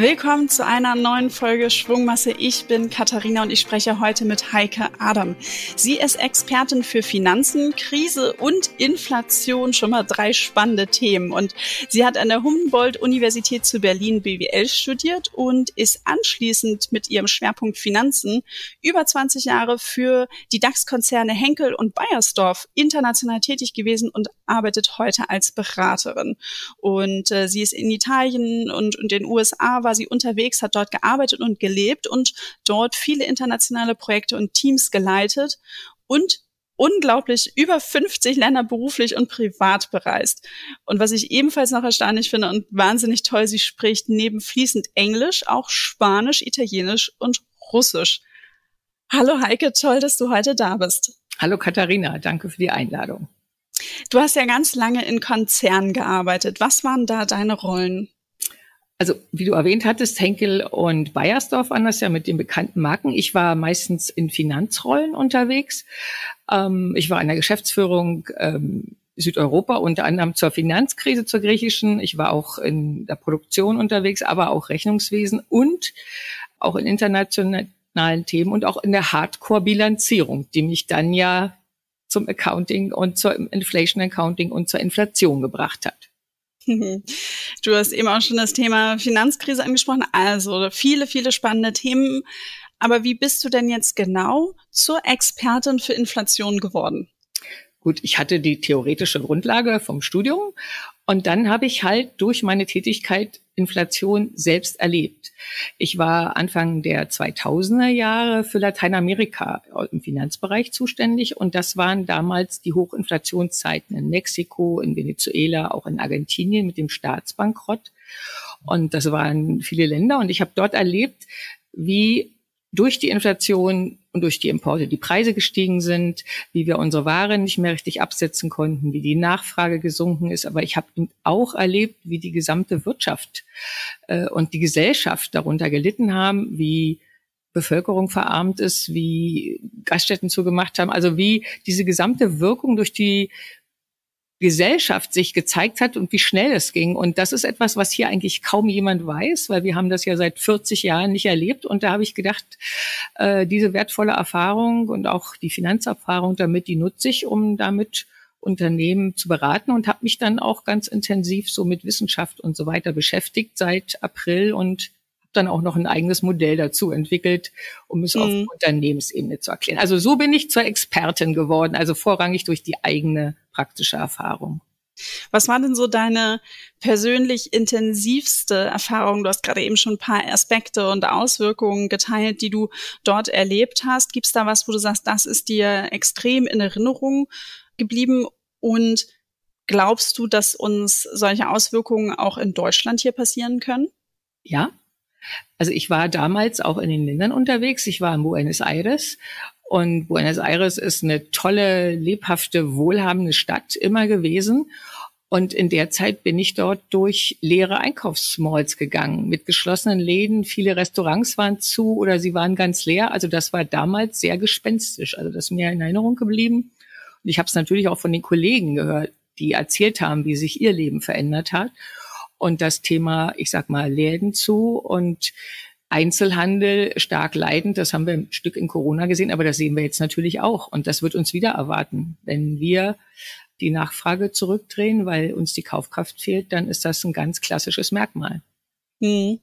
Willkommen 0.00 0.48
zu 0.48 0.64
einer 0.64 0.94
neuen 0.94 1.28
Folge 1.28 1.70
Schwungmasse. 1.70 2.30
Ich 2.30 2.66
bin 2.66 2.88
Katharina 2.88 3.42
und 3.42 3.50
ich 3.50 3.58
spreche 3.58 3.98
heute 3.98 4.24
mit 4.26 4.52
Heike 4.52 4.90
Adam. 5.00 5.34
Sie 5.74 5.96
ist 5.96 6.20
Expertin 6.20 6.84
für 6.84 7.02
Finanzen, 7.02 7.74
Krise 7.74 8.34
und 8.34 8.70
Inflation. 8.78 9.72
Schon 9.72 9.90
mal 9.90 10.04
drei 10.04 10.32
spannende 10.32 10.86
Themen. 10.86 11.32
Und 11.32 11.52
sie 11.88 12.06
hat 12.06 12.16
an 12.16 12.28
der 12.28 12.44
Humboldt-Universität 12.44 13.64
zu 13.64 13.80
Berlin 13.80 14.22
BWL 14.22 14.68
studiert 14.68 15.30
und 15.34 15.70
ist 15.70 16.02
anschließend 16.04 16.92
mit 16.92 17.10
ihrem 17.10 17.26
Schwerpunkt 17.26 17.76
Finanzen 17.76 18.44
über 18.80 19.04
20 19.04 19.46
Jahre 19.46 19.80
für 19.80 20.28
die 20.52 20.60
DAX-Konzerne 20.60 21.32
Henkel 21.32 21.74
und 21.74 21.96
Bayersdorf 21.96 22.68
international 22.74 23.40
tätig 23.40 23.72
gewesen 23.72 24.10
und 24.10 24.28
arbeitet 24.46 24.98
heute 24.98 25.28
als 25.28 25.50
Beraterin. 25.50 26.36
Und 26.76 27.32
äh, 27.32 27.48
sie 27.48 27.62
ist 27.62 27.72
in 27.72 27.90
Italien 27.90 28.70
und, 28.70 28.96
und 28.96 29.10
den 29.10 29.24
USA 29.24 29.82
war 29.88 29.94
sie 29.94 30.06
unterwegs, 30.06 30.60
hat 30.60 30.74
dort 30.74 30.90
gearbeitet 30.90 31.40
und 31.40 31.58
gelebt 31.58 32.06
und 32.06 32.34
dort 32.66 32.94
viele 32.94 33.24
internationale 33.24 33.94
Projekte 33.94 34.36
und 34.36 34.52
Teams 34.52 34.90
geleitet 34.90 35.58
und 36.06 36.40
unglaublich 36.76 37.54
über 37.56 37.80
50 37.80 38.36
Länder 38.36 38.64
beruflich 38.64 39.16
und 39.16 39.30
privat 39.30 39.90
bereist. 39.90 40.46
Und 40.84 41.00
was 41.00 41.12
ich 41.12 41.30
ebenfalls 41.30 41.70
noch 41.70 41.82
erstaunlich 41.82 42.28
finde 42.28 42.50
und 42.50 42.66
wahnsinnig 42.68 43.22
toll, 43.22 43.46
sie 43.48 43.58
spricht 43.58 44.10
neben 44.10 44.42
fließend 44.42 44.88
Englisch 44.94 45.46
auch 45.46 45.70
Spanisch, 45.70 46.42
Italienisch 46.42 47.12
und 47.18 47.40
Russisch. 47.72 48.20
Hallo 49.10 49.40
Heike, 49.40 49.72
toll, 49.72 50.00
dass 50.00 50.18
du 50.18 50.30
heute 50.30 50.54
da 50.54 50.76
bist. 50.76 51.18
Hallo 51.38 51.56
Katharina, 51.56 52.18
danke 52.18 52.50
für 52.50 52.58
die 52.58 52.70
Einladung. 52.70 53.28
Du 54.10 54.20
hast 54.20 54.36
ja 54.36 54.44
ganz 54.44 54.74
lange 54.74 55.04
in 55.06 55.20
Konzernen 55.20 55.94
gearbeitet. 55.94 56.60
Was 56.60 56.84
waren 56.84 57.06
da 57.06 57.24
deine 57.24 57.54
Rollen? 57.54 58.08
Also, 59.00 59.14
wie 59.30 59.44
du 59.44 59.52
erwähnt 59.52 59.84
hattest, 59.84 60.18
Henkel 60.18 60.62
und 60.62 61.14
Bayersdorf 61.14 61.70
waren 61.70 61.84
das 61.84 62.00
ja 62.00 62.08
mit 62.08 62.26
den 62.26 62.36
bekannten 62.36 62.80
Marken. 62.80 63.12
Ich 63.12 63.32
war 63.32 63.54
meistens 63.54 64.10
in 64.10 64.28
Finanzrollen 64.28 65.14
unterwegs. 65.14 65.84
Ähm, 66.50 66.94
ich 66.96 67.08
war 67.08 67.20
in 67.20 67.28
der 67.28 67.36
Geschäftsführung 67.36 68.28
ähm, 68.38 68.96
Südeuropa, 69.14 69.76
unter 69.76 70.04
anderem 70.04 70.34
zur 70.34 70.50
Finanzkrise, 70.50 71.24
zur 71.24 71.40
griechischen. 71.40 72.00
Ich 72.00 72.18
war 72.18 72.32
auch 72.32 72.58
in 72.58 73.06
der 73.06 73.14
Produktion 73.14 73.78
unterwegs, 73.78 74.22
aber 74.22 74.50
auch 74.50 74.68
Rechnungswesen 74.68 75.42
und 75.48 75.92
auch 76.58 76.74
in 76.74 76.86
internationalen 76.86 78.26
Themen 78.26 78.50
und 78.50 78.64
auch 78.64 78.82
in 78.82 78.90
der 78.90 79.12
Hardcore-Bilanzierung, 79.12 80.48
die 80.54 80.62
mich 80.62 80.88
dann 80.88 81.12
ja 81.12 81.56
zum 82.08 82.28
Accounting 82.28 82.92
und 82.92 83.16
zur 83.16 83.36
Inflation 83.52 84.02
Accounting 84.02 84.50
und 84.50 84.68
zur 84.68 84.80
Inflation 84.80 85.40
gebracht 85.40 85.86
hat. 85.86 86.07
Du 87.64 87.74
hast 87.74 87.92
eben 87.92 88.08
auch 88.08 88.20
schon 88.20 88.36
das 88.36 88.52
Thema 88.52 88.98
Finanzkrise 88.98 89.64
angesprochen. 89.64 90.04
Also 90.12 90.68
viele, 90.70 91.06
viele 91.06 91.32
spannende 91.32 91.72
Themen. 91.72 92.22
Aber 92.78 93.02
wie 93.04 93.14
bist 93.14 93.44
du 93.44 93.48
denn 93.48 93.68
jetzt 93.68 93.96
genau 93.96 94.54
zur 94.70 95.00
Expertin 95.04 95.78
für 95.78 95.94
Inflation 95.94 96.58
geworden? 96.58 97.08
Gut, 97.80 98.00
ich 98.02 98.18
hatte 98.18 98.40
die 98.40 98.60
theoretische 98.60 99.20
Grundlage 99.20 99.80
vom 99.80 100.02
Studium 100.02 100.52
und 101.06 101.26
dann 101.26 101.48
habe 101.48 101.66
ich 101.66 101.84
halt 101.84 102.10
durch 102.18 102.42
meine 102.42 102.66
Tätigkeit 102.66 103.40
Inflation 103.58 104.30
selbst 104.34 104.78
erlebt. 104.80 105.32
Ich 105.76 105.98
war 105.98 106.36
Anfang 106.36 106.82
der 106.82 107.10
2000er 107.10 107.88
Jahre 107.88 108.44
für 108.44 108.58
Lateinamerika 108.58 109.62
im 109.90 110.00
Finanzbereich 110.00 110.72
zuständig 110.72 111.36
und 111.36 111.54
das 111.54 111.76
waren 111.76 112.06
damals 112.06 112.62
die 112.62 112.72
Hochinflationszeiten 112.72 113.96
in 113.96 114.08
Mexiko, 114.08 114.80
in 114.80 114.94
Venezuela, 114.96 115.72
auch 115.72 115.86
in 115.86 115.98
Argentinien 115.98 116.66
mit 116.66 116.78
dem 116.78 116.88
Staatsbankrott. 116.88 117.92
Und 118.64 118.94
das 118.94 119.10
waren 119.10 119.60
viele 119.60 119.86
Länder 119.86 120.18
und 120.18 120.30
ich 120.30 120.40
habe 120.40 120.52
dort 120.54 120.74
erlebt, 120.74 121.26
wie 121.72 122.30
durch 122.72 122.98
die 122.98 123.08
Inflation 123.08 123.98
und 124.18 124.22
durch 124.22 124.40
die 124.40 124.48
Importe 124.48 124.88
die 124.88 124.96
Preise 124.96 125.32
gestiegen 125.32 125.80
sind, 125.80 126.24
wie 126.52 126.66
wir 126.66 126.80
unsere 126.80 127.04
Ware 127.04 127.38
nicht 127.38 127.56
mehr 127.56 127.72
richtig 127.72 128.02
absetzen 128.02 128.50
konnten, 128.50 128.92
wie 128.92 129.00
die 129.00 129.14
Nachfrage 129.14 129.78
gesunken 129.78 130.32
ist. 130.32 130.44
Aber 130.44 130.60
ich 130.64 130.76
habe 130.76 130.88
auch 131.22 131.54
erlebt, 131.54 131.94
wie 132.02 132.18
die 132.18 132.32
gesamte 132.32 132.84
Wirtschaft 132.84 133.44
äh, 134.08 134.28
und 134.28 134.52
die 134.54 134.58
Gesellschaft 134.58 135.36
darunter 135.36 135.70
gelitten 135.70 136.14
haben, 136.14 136.58
wie 136.58 136.98
Bevölkerung 137.52 138.10
verarmt 138.10 138.58
ist, 138.58 138.92
wie 138.92 139.60
Gaststätten 139.84 140.30
zugemacht 140.30 140.80
haben, 140.80 140.90
also 140.90 141.16
wie 141.16 141.46
diese 141.64 141.84
gesamte 141.84 142.40
Wirkung 142.40 142.74
durch 142.74 142.92
die 142.92 143.30
Gesellschaft 144.40 145.12
sich 145.12 145.34
gezeigt 145.34 145.80
hat 145.80 145.96
und 145.96 146.12
wie 146.12 146.18
schnell 146.18 146.52
es 146.52 146.72
ging. 146.72 146.94
Und 146.94 147.18
das 147.18 147.32
ist 147.32 147.44
etwas, 147.44 147.76
was 147.76 147.90
hier 147.90 148.08
eigentlich 148.08 148.42
kaum 148.42 148.68
jemand 148.68 149.04
weiß, 149.04 149.48
weil 149.48 149.64
wir 149.64 149.74
haben 149.74 149.88
das 149.88 150.04
ja 150.04 150.16
seit 150.16 150.38
40 150.38 150.84
Jahren 150.84 151.12
nicht 151.12 151.26
erlebt. 151.26 151.66
Und 151.66 151.82
da 151.82 151.90
habe 151.90 152.04
ich 152.04 152.14
gedacht, 152.14 152.44
äh, 153.16 153.46
diese 153.46 153.72
wertvolle 153.72 154.12
Erfahrung 154.12 154.88
und 154.88 155.06
auch 155.08 155.34
die 155.36 155.50
Finanzerfahrung 155.50 156.36
damit, 156.36 156.68
die 156.68 156.76
nutze 156.76 157.08
ich, 157.08 157.26
um 157.26 157.56
damit 157.56 158.06
Unternehmen 158.40 159.16
zu 159.16 159.28
beraten 159.28 159.72
und 159.72 159.88
habe 159.88 159.98
mich 160.02 160.18
dann 160.18 160.38
auch 160.38 160.62
ganz 160.62 160.86
intensiv 160.86 161.50
so 161.50 161.64
mit 161.64 161.84
Wissenschaft 161.84 162.40
und 162.40 162.56
so 162.56 162.66
weiter 162.66 162.92
beschäftigt 162.92 163.58
seit 163.58 164.00
April 164.02 164.52
und 164.52 164.92
dann 165.32 165.48
auch 165.48 165.60
noch 165.60 165.76
ein 165.76 165.86
eigenes 165.86 166.22
Modell 166.22 166.56
dazu 166.56 166.90
entwickelt, 166.90 167.52
um 167.86 168.02
es 168.02 168.14
mhm. 168.14 168.22
auf 168.22 168.46
Unternehmensebene 168.52 169.40
zu 169.40 169.50
erklären. 169.50 169.78
Also 169.78 169.98
so 169.98 170.16
bin 170.16 170.32
ich 170.32 170.50
zur 170.50 170.64
Expertin 170.64 171.34
geworden, 171.34 171.74
also 171.74 171.94
vorrangig 171.94 172.44
durch 172.44 172.62
die 172.62 172.82
eigene 172.82 173.36
praktische 173.58 173.96
Erfahrung. 173.96 174.60
Was 175.32 175.48
war 175.48 175.58
denn 175.58 175.74
so 175.74 175.88
deine 175.88 176.40
persönlich 176.78 177.52
intensivste 177.52 178.54
Erfahrung? 178.54 179.24
Du 179.24 179.28
hast 179.28 179.42
gerade 179.42 179.62
eben 179.62 179.76
schon 179.76 179.94
ein 179.94 179.98
paar 179.98 180.24
Aspekte 180.28 180.88
und 180.90 181.04
Auswirkungen 181.04 181.88
geteilt, 181.88 182.40
die 182.40 182.50
du 182.50 182.68
dort 183.02 183.28
erlebt 183.28 183.82
hast. 183.84 184.12
Gibt 184.12 184.26
es 184.26 184.32
da 184.32 184.46
was, 184.46 184.68
wo 184.68 184.72
du 184.72 184.78
sagst, 184.78 185.08
das 185.08 185.26
ist 185.26 185.48
dir 185.48 185.88
extrem 185.90 186.46
in 186.46 186.60
Erinnerung 186.60 187.28
geblieben? 187.78 188.26
Und 188.60 189.06
glaubst 189.66 190.18
du, 190.18 190.28
dass 190.28 190.54
uns 190.54 191.02
solche 191.02 191.48
Auswirkungen 191.48 192.12
auch 192.14 192.38
in 192.38 192.54
Deutschland 192.54 193.00
hier 193.00 193.12
passieren 193.12 193.58
können? 193.58 193.88
Ja, 194.44 194.70
also 195.58 195.72
ich 195.72 195.90
war 195.90 196.08
damals 196.08 196.60
auch 196.60 196.78
in 196.78 196.90
den 196.90 197.04
Ländern 197.04 197.32
unterwegs. 197.32 197.86
Ich 197.86 198.00
war 198.00 198.14
in 198.14 198.22
Buenos 198.22 198.60
Aires 198.60 199.18
und 199.68 200.06
Buenos 200.06 200.38
Aires 200.38 200.78
ist 200.78 201.04
eine 201.04 201.30
tolle, 201.30 201.94
lebhafte, 201.94 202.74
wohlhabende 202.74 203.34
Stadt 203.34 203.76
immer 203.76 204.06
gewesen. 204.06 204.70
Und 205.28 205.52
in 205.52 205.68
der 205.68 205.90
Zeit 205.90 206.22
bin 206.22 206.38
ich 206.38 206.54
dort 206.54 206.80
durch 206.88 207.36
leere 207.42 207.78
Einkaufsmalls 207.78 208.78
gegangen, 208.78 209.28
mit 209.28 209.44
geschlossenen 209.44 210.00
Läden. 210.00 210.44
Viele 210.44 210.74
Restaurants 210.76 211.36
waren 211.36 211.60
zu 211.60 211.98
oder 211.98 212.18
sie 212.18 212.32
waren 212.32 212.56
ganz 212.56 212.86
leer. 212.86 213.12
Also 213.12 213.28
das 213.28 213.52
war 213.52 213.66
damals 213.66 214.20
sehr 214.20 214.38
gespenstisch. 214.38 215.18
Also 215.18 215.28
das 215.30 215.46
ist 215.46 215.50
mir 215.50 215.70
in 215.70 215.82
Erinnerung 215.82 216.16
geblieben. 216.16 216.70
Und 217.22 217.28
ich 217.28 217.38
habe 217.38 217.46
es 217.48 217.54
natürlich 217.54 217.88
auch 217.88 217.98
von 217.98 218.12
den 218.12 218.22
Kollegen 218.22 218.74
gehört, 218.74 219.12
die 219.38 219.52
erzählt 219.52 220.00
haben, 220.00 220.24
wie 220.24 220.36
sich 220.36 220.62
ihr 220.62 220.72
Leben 220.72 221.02
verändert 221.02 221.52
hat 221.52 221.72
und 222.38 222.62
das 222.62 222.80
Thema, 222.80 223.34
ich 223.36 223.50
sag 223.50 223.68
mal, 223.68 223.92
Läden 223.92 224.32
zu 224.32 224.78
und 224.78 225.32
Einzelhandel 225.90 226.92
stark 226.98 227.34
leidend. 227.34 227.78
Das 227.78 227.92
haben 227.92 228.06
wir 228.06 228.14
ein 228.14 228.28
Stück 228.30 228.56
in 228.56 228.68
Corona 228.68 229.06
gesehen, 229.06 229.30
aber 229.30 229.44
das 229.44 229.56
sehen 229.56 229.74
wir 229.74 229.82
jetzt 229.82 230.00
natürlich 230.00 230.40
auch. 230.40 230.68
Und 230.68 230.86
das 230.86 231.02
wird 231.02 231.14
uns 231.14 231.32
wieder 231.32 231.50
erwarten. 231.50 232.18
Wenn 232.24 232.60
wir 232.60 232.96
die 233.60 233.70
Nachfrage 233.70 234.30
zurückdrehen, 234.30 235.06
weil 235.06 235.32
uns 235.32 235.52
die 235.52 235.62
Kaufkraft 235.62 236.20
fehlt, 236.20 236.52
dann 236.52 236.68
ist 236.68 236.84
das 236.84 237.02
ein 237.04 237.12
ganz 237.12 237.40
klassisches 237.40 237.90
Merkmal. 237.90 238.42
Hm. 239.00 239.40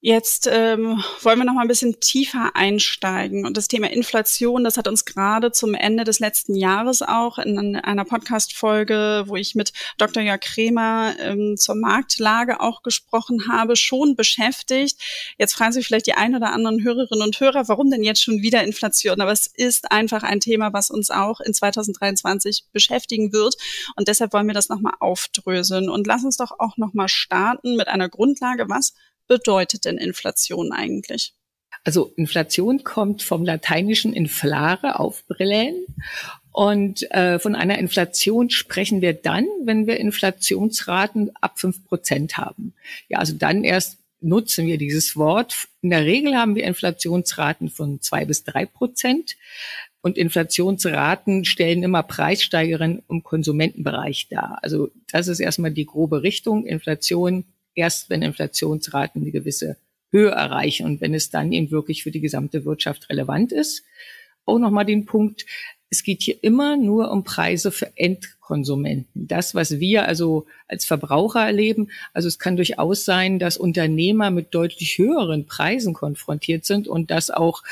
Jetzt 0.00 0.48
ähm, 0.48 1.02
wollen 1.22 1.40
wir 1.40 1.44
noch 1.44 1.54
mal 1.54 1.62
ein 1.62 1.68
bisschen 1.68 1.98
tiefer 1.98 2.52
einsteigen. 2.54 3.44
Und 3.44 3.56
das 3.56 3.66
Thema 3.66 3.90
Inflation, 3.90 4.62
das 4.62 4.76
hat 4.76 4.86
uns 4.86 5.04
gerade 5.04 5.50
zum 5.50 5.74
Ende 5.74 6.04
des 6.04 6.20
letzten 6.20 6.54
Jahres 6.54 7.02
auch 7.02 7.36
in 7.38 7.74
einer 7.74 8.04
Podcast-Folge, 8.04 9.24
wo 9.26 9.34
ich 9.34 9.56
mit 9.56 9.72
Dr. 9.96 10.22
Jörg 10.22 10.38
Kremer 10.38 11.16
ähm, 11.18 11.56
zur 11.56 11.74
Marktlage 11.74 12.60
auch 12.60 12.84
gesprochen 12.84 13.48
habe, 13.50 13.74
schon 13.74 14.14
beschäftigt. 14.14 15.00
Jetzt 15.36 15.54
fragen 15.54 15.72
sich 15.72 15.84
vielleicht 15.84 16.06
die 16.06 16.14
ein 16.14 16.36
oder 16.36 16.52
anderen 16.52 16.84
Hörerinnen 16.84 17.24
und 17.24 17.40
Hörer, 17.40 17.66
warum 17.66 17.90
denn 17.90 18.04
jetzt 18.04 18.22
schon 18.22 18.40
wieder 18.40 18.62
Inflation? 18.62 19.20
Aber 19.20 19.32
es 19.32 19.48
ist 19.48 19.90
einfach 19.90 20.22
ein 20.22 20.38
Thema, 20.38 20.72
was 20.72 20.90
uns 20.90 21.10
auch 21.10 21.40
in 21.40 21.52
2023 21.52 22.66
beschäftigen 22.72 23.32
wird. 23.32 23.56
Und 23.96 24.06
deshalb 24.06 24.32
wollen 24.32 24.46
wir 24.46 24.54
das 24.54 24.68
noch 24.68 24.78
mal 24.78 24.94
aufdröseln. 25.00 25.88
Und 25.88 26.06
lass 26.06 26.22
uns 26.22 26.36
doch 26.36 26.52
auch 26.60 26.76
noch 26.76 26.94
mal 26.94 27.08
starten 27.08 27.74
mit 27.74 27.88
einer 27.88 28.08
Grundlage. 28.08 28.68
Was 28.68 28.94
bedeutet 29.28 29.84
denn 29.84 29.98
Inflation 29.98 30.72
eigentlich? 30.72 31.32
Also 31.84 32.12
Inflation 32.16 32.82
kommt 32.84 33.22
vom 33.22 33.44
lateinischen 33.44 34.12
inflare, 34.12 34.98
aufbrillen. 34.98 35.86
Und 36.50 37.08
äh, 37.12 37.38
von 37.38 37.54
einer 37.54 37.78
Inflation 37.78 38.50
sprechen 38.50 39.00
wir 39.00 39.12
dann, 39.12 39.46
wenn 39.62 39.86
wir 39.86 39.98
Inflationsraten 39.98 41.30
ab 41.40 41.60
fünf 41.60 41.84
Prozent 41.86 42.36
haben. 42.36 42.74
Ja, 43.08 43.18
also 43.18 43.34
dann 43.34 43.62
erst 43.62 43.98
nutzen 44.20 44.66
wir 44.66 44.78
dieses 44.78 45.16
Wort. 45.16 45.68
In 45.82 45.90
der 45.90 46.04
Regel 46.04 46.36
haben 46.36 46.56
wir 46.56 46.64
Inflationsraten 46.64 47.70
von 47.70 48.00
zwei 48.00 48.24
bis 48.24 48.42
drei 48.42 48.66
Prozent. 48.66 49.36
Und 50.00 50.16
Inflationsraten 50.16 51.44
stellen 51.44 51.82
immer 51.82 52.02
Preissteigerungen 52.02 53.02
im 53.08 53.22
Konsumentenbereich 53.22 54.28
dar. 54.28 54.58
Also 54.62 54.90
das 55.10 55.28
ist 55.28 55.40
erstmal 55.40 55.70
die 55.70 55.86
grobe 55.86 56.22
Richtung. 56.22 56.66
Inflation 56.66 57.44
erst 57.78 58.10
wenn 58.10 58.22
Inflationsraten 58.22 59.22
eine 59.22 59.30
gewisse 59.30 59.76
Höhe 60.10 60.30
erreichen 60.30 60.86
und 60.86 61.00
wenn 61.00 61.14
es 61.14 61.30
dann 61.30 61.52
eben 61.52 61.70
wirklich 61.70 62.02
für 62.02 62.10
die 62.10 62.20
gesamte 62.20 62.64
Wirtschaft 62.64 63.08
relevant 63.08 63.52
ist. 63.52 63.84
Auch 64.44 64.58
nochmal 64.58 64.86
den 64.86 65.04
Punkt, 65.04 65.44
es 65.90 66.02
geht 66.02 66.22
hier 66.22 66.42
immer 66.42 66.76
nur 66.76 67.10
um 67.10 67.24
Preise 67.24 67.70
für 67.70 67.96
Endkonsumenten. 67.96 69.26
Das, 69.26 69.54
was 69.54 69.78
wir 69.78 70.06
also 70.06 70.46
als 70.66 70.84
Verbraucher 70.84 71.40
erleben. 71.40 71.88
Also 72.12 72.28
es 72.28 72.38
kann 72.38 72.56
durchaus 72.56 73.04
sein, 73.04 73.38
dass 73.38 73.56
Unternehmer 73.56 74.30
mit 74.30 74.54
deutlich 74.54 74.98
höheren 74.98 75.46
Preisen 75.46 75.94
konfrontiert 75.94 76.66
sind 76.66 76.88
und 76.88 77.10
das 77.10 77.30
auch 77.30 77.62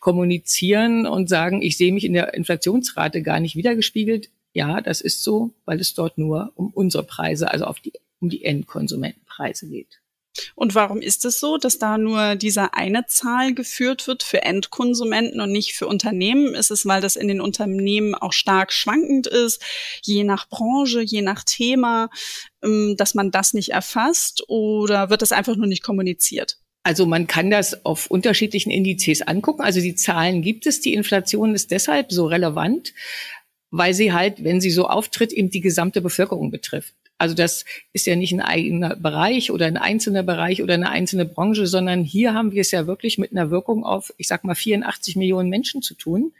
kommunizieren 0.00 1.06
und 1.06 1.28
sagen, 1.28 1.60
ich 1.60 1.76
sehe 1.76 1.92
mich 1.92 2.04
in 2.04 2.14
der 2.14 2.34
Inflationsrate 2.34 3.22
gar 3.22 3.40
nicht 3.40 3.56
wiedergespiegelt. 3.56 4.30
Ja, 4.54 4.80
das 4.80 5.02
ist 5.02 5.22
so, 5.22 5.50
weil 5.66 5.80
es 5.80 5.92
dort 5.92 6.16
nur 6.16 6.52
um 6.54 6.70
unsere 6.72 7.02
Preise, 7.02 7.50
also 7.50 7.66
auf 7.66 7.80
die, 7.80 7.92
um 8.20 8.30
die 8.30 8.42
Endkonsumentenpreise 9.36 9.68
geht. 9.68 10.00
Und 10.54 10.74
warum 10.74 11.00
ist 11.00 11.24
es 11.24 11.40
so, 11.40 11.56
dass 11.56 11.78
da 11.78 11.96
nur 11.96 12.34
diese 12.34 12.74
eine 12.74 13.06
Zahl 13.06 13.54
geführt 13.54 14.06
wird 14.06 14.22
für 14.22 14.42
Endkonsumenten 14.42 15.40
und 15.40 15.50
nicht 15.50 15.72
für 15.72 15.86
Unternehmen? 15.86 16.54
Ist 16.54 16.70
es, 16.70 16.84
weil 16.84 17.00
das 17.00 17.16
in 17.16 17.28
den 17.28 17.40
Unternehmen 17.40 18.14
auch 18.14 18.34
stark 18.34 18.70
schwankend 18.70 19.26
ist, 19.26 19.62
je 20.02 20.24
nach 20.24 20.46
Branche, 20.50 21.00
je 21.00 21.22
nach 21.22 21.42
Thema, 21.42 22.10
ähm, 22.62 22.96
dass 22.98 23.14
man 23.14 23.30
das 23.30 23.54
nicht 23.54 23.70
erfasst 23.70 24.44
oder 24.48 25.08
wird 25.08 25.22
das 25.22 25.32
einfach 25.32 25.56
nur 25.56 25.66
nicht 25.66 25.82
kommuniziert? 25.82 26.58
Also 26.82 27.06
man 27.06 27.26
kann 27.26 27.50
das 27.50 27.86
auf 27.86 28.10
unterschiedlichen 28.10 28.70
Indizes 28.70 29.22
angucken. 29.22 29.62
Also 29.62 29.80
die 29.80 29.94
Zahlen 29.94 30.42
gibt 30.42 30.66
es. 30.66 30.82
Die 30.82 30.92
Inflation 30.92 31.54
ist 31.54 31.70
deshalb 31.70 32.12
so 32.12 32.26
relevant, 32.26 32.92
weil 33.70 33.94
sie 33.94 34.12
halt, 34.12 34.44
wenn 34.44 34.60
sie 34.60 34.70
so 34.70 34.86
auftritt, 34.86 35.32
eben 35.32 35.48
die 35.48 35.62
gesamte 35.62 36.02
Bevölkerung 36.02 36.50
betrifft. 36.50 36.94
Also 37.18 37.34
das 37.34 37.64
ist 37.92 38.06
ja 38.06 38.14
nicht 38.16 38.32
ein 38.32 38.42
eigener 38.42 38.94
Bereich 38.96 39.50
oder 39.50 39.66
ein 39.66 39.76
einzelner 39.76 40.22
Bereich 40.22 40.62
oder 40.62 40.74
eine 40.74 40.90
einzelne 40.90 41.24
Branche, 41.24 41.66
sondern 41.66 42.04
hier 42.04 42.34
haben 42.34 42.52
wir 42.52 42.60
es 42.60 42.70
ja 42.70 42.86
wirklich 42.86 43.16
mit 43.16 43.32
einer 43.32 43.50
Wirkung 43.50 43.84
auf, 43.84 44.12
ich 44.18 44.28
sag 44.28 44.44
mal, 44.44 44.54
84 44.54 45.16
Millionen 45.16 45.48
Menschen 45.48 45.82
zu 45.82 45.94
tun. 45.94 46.32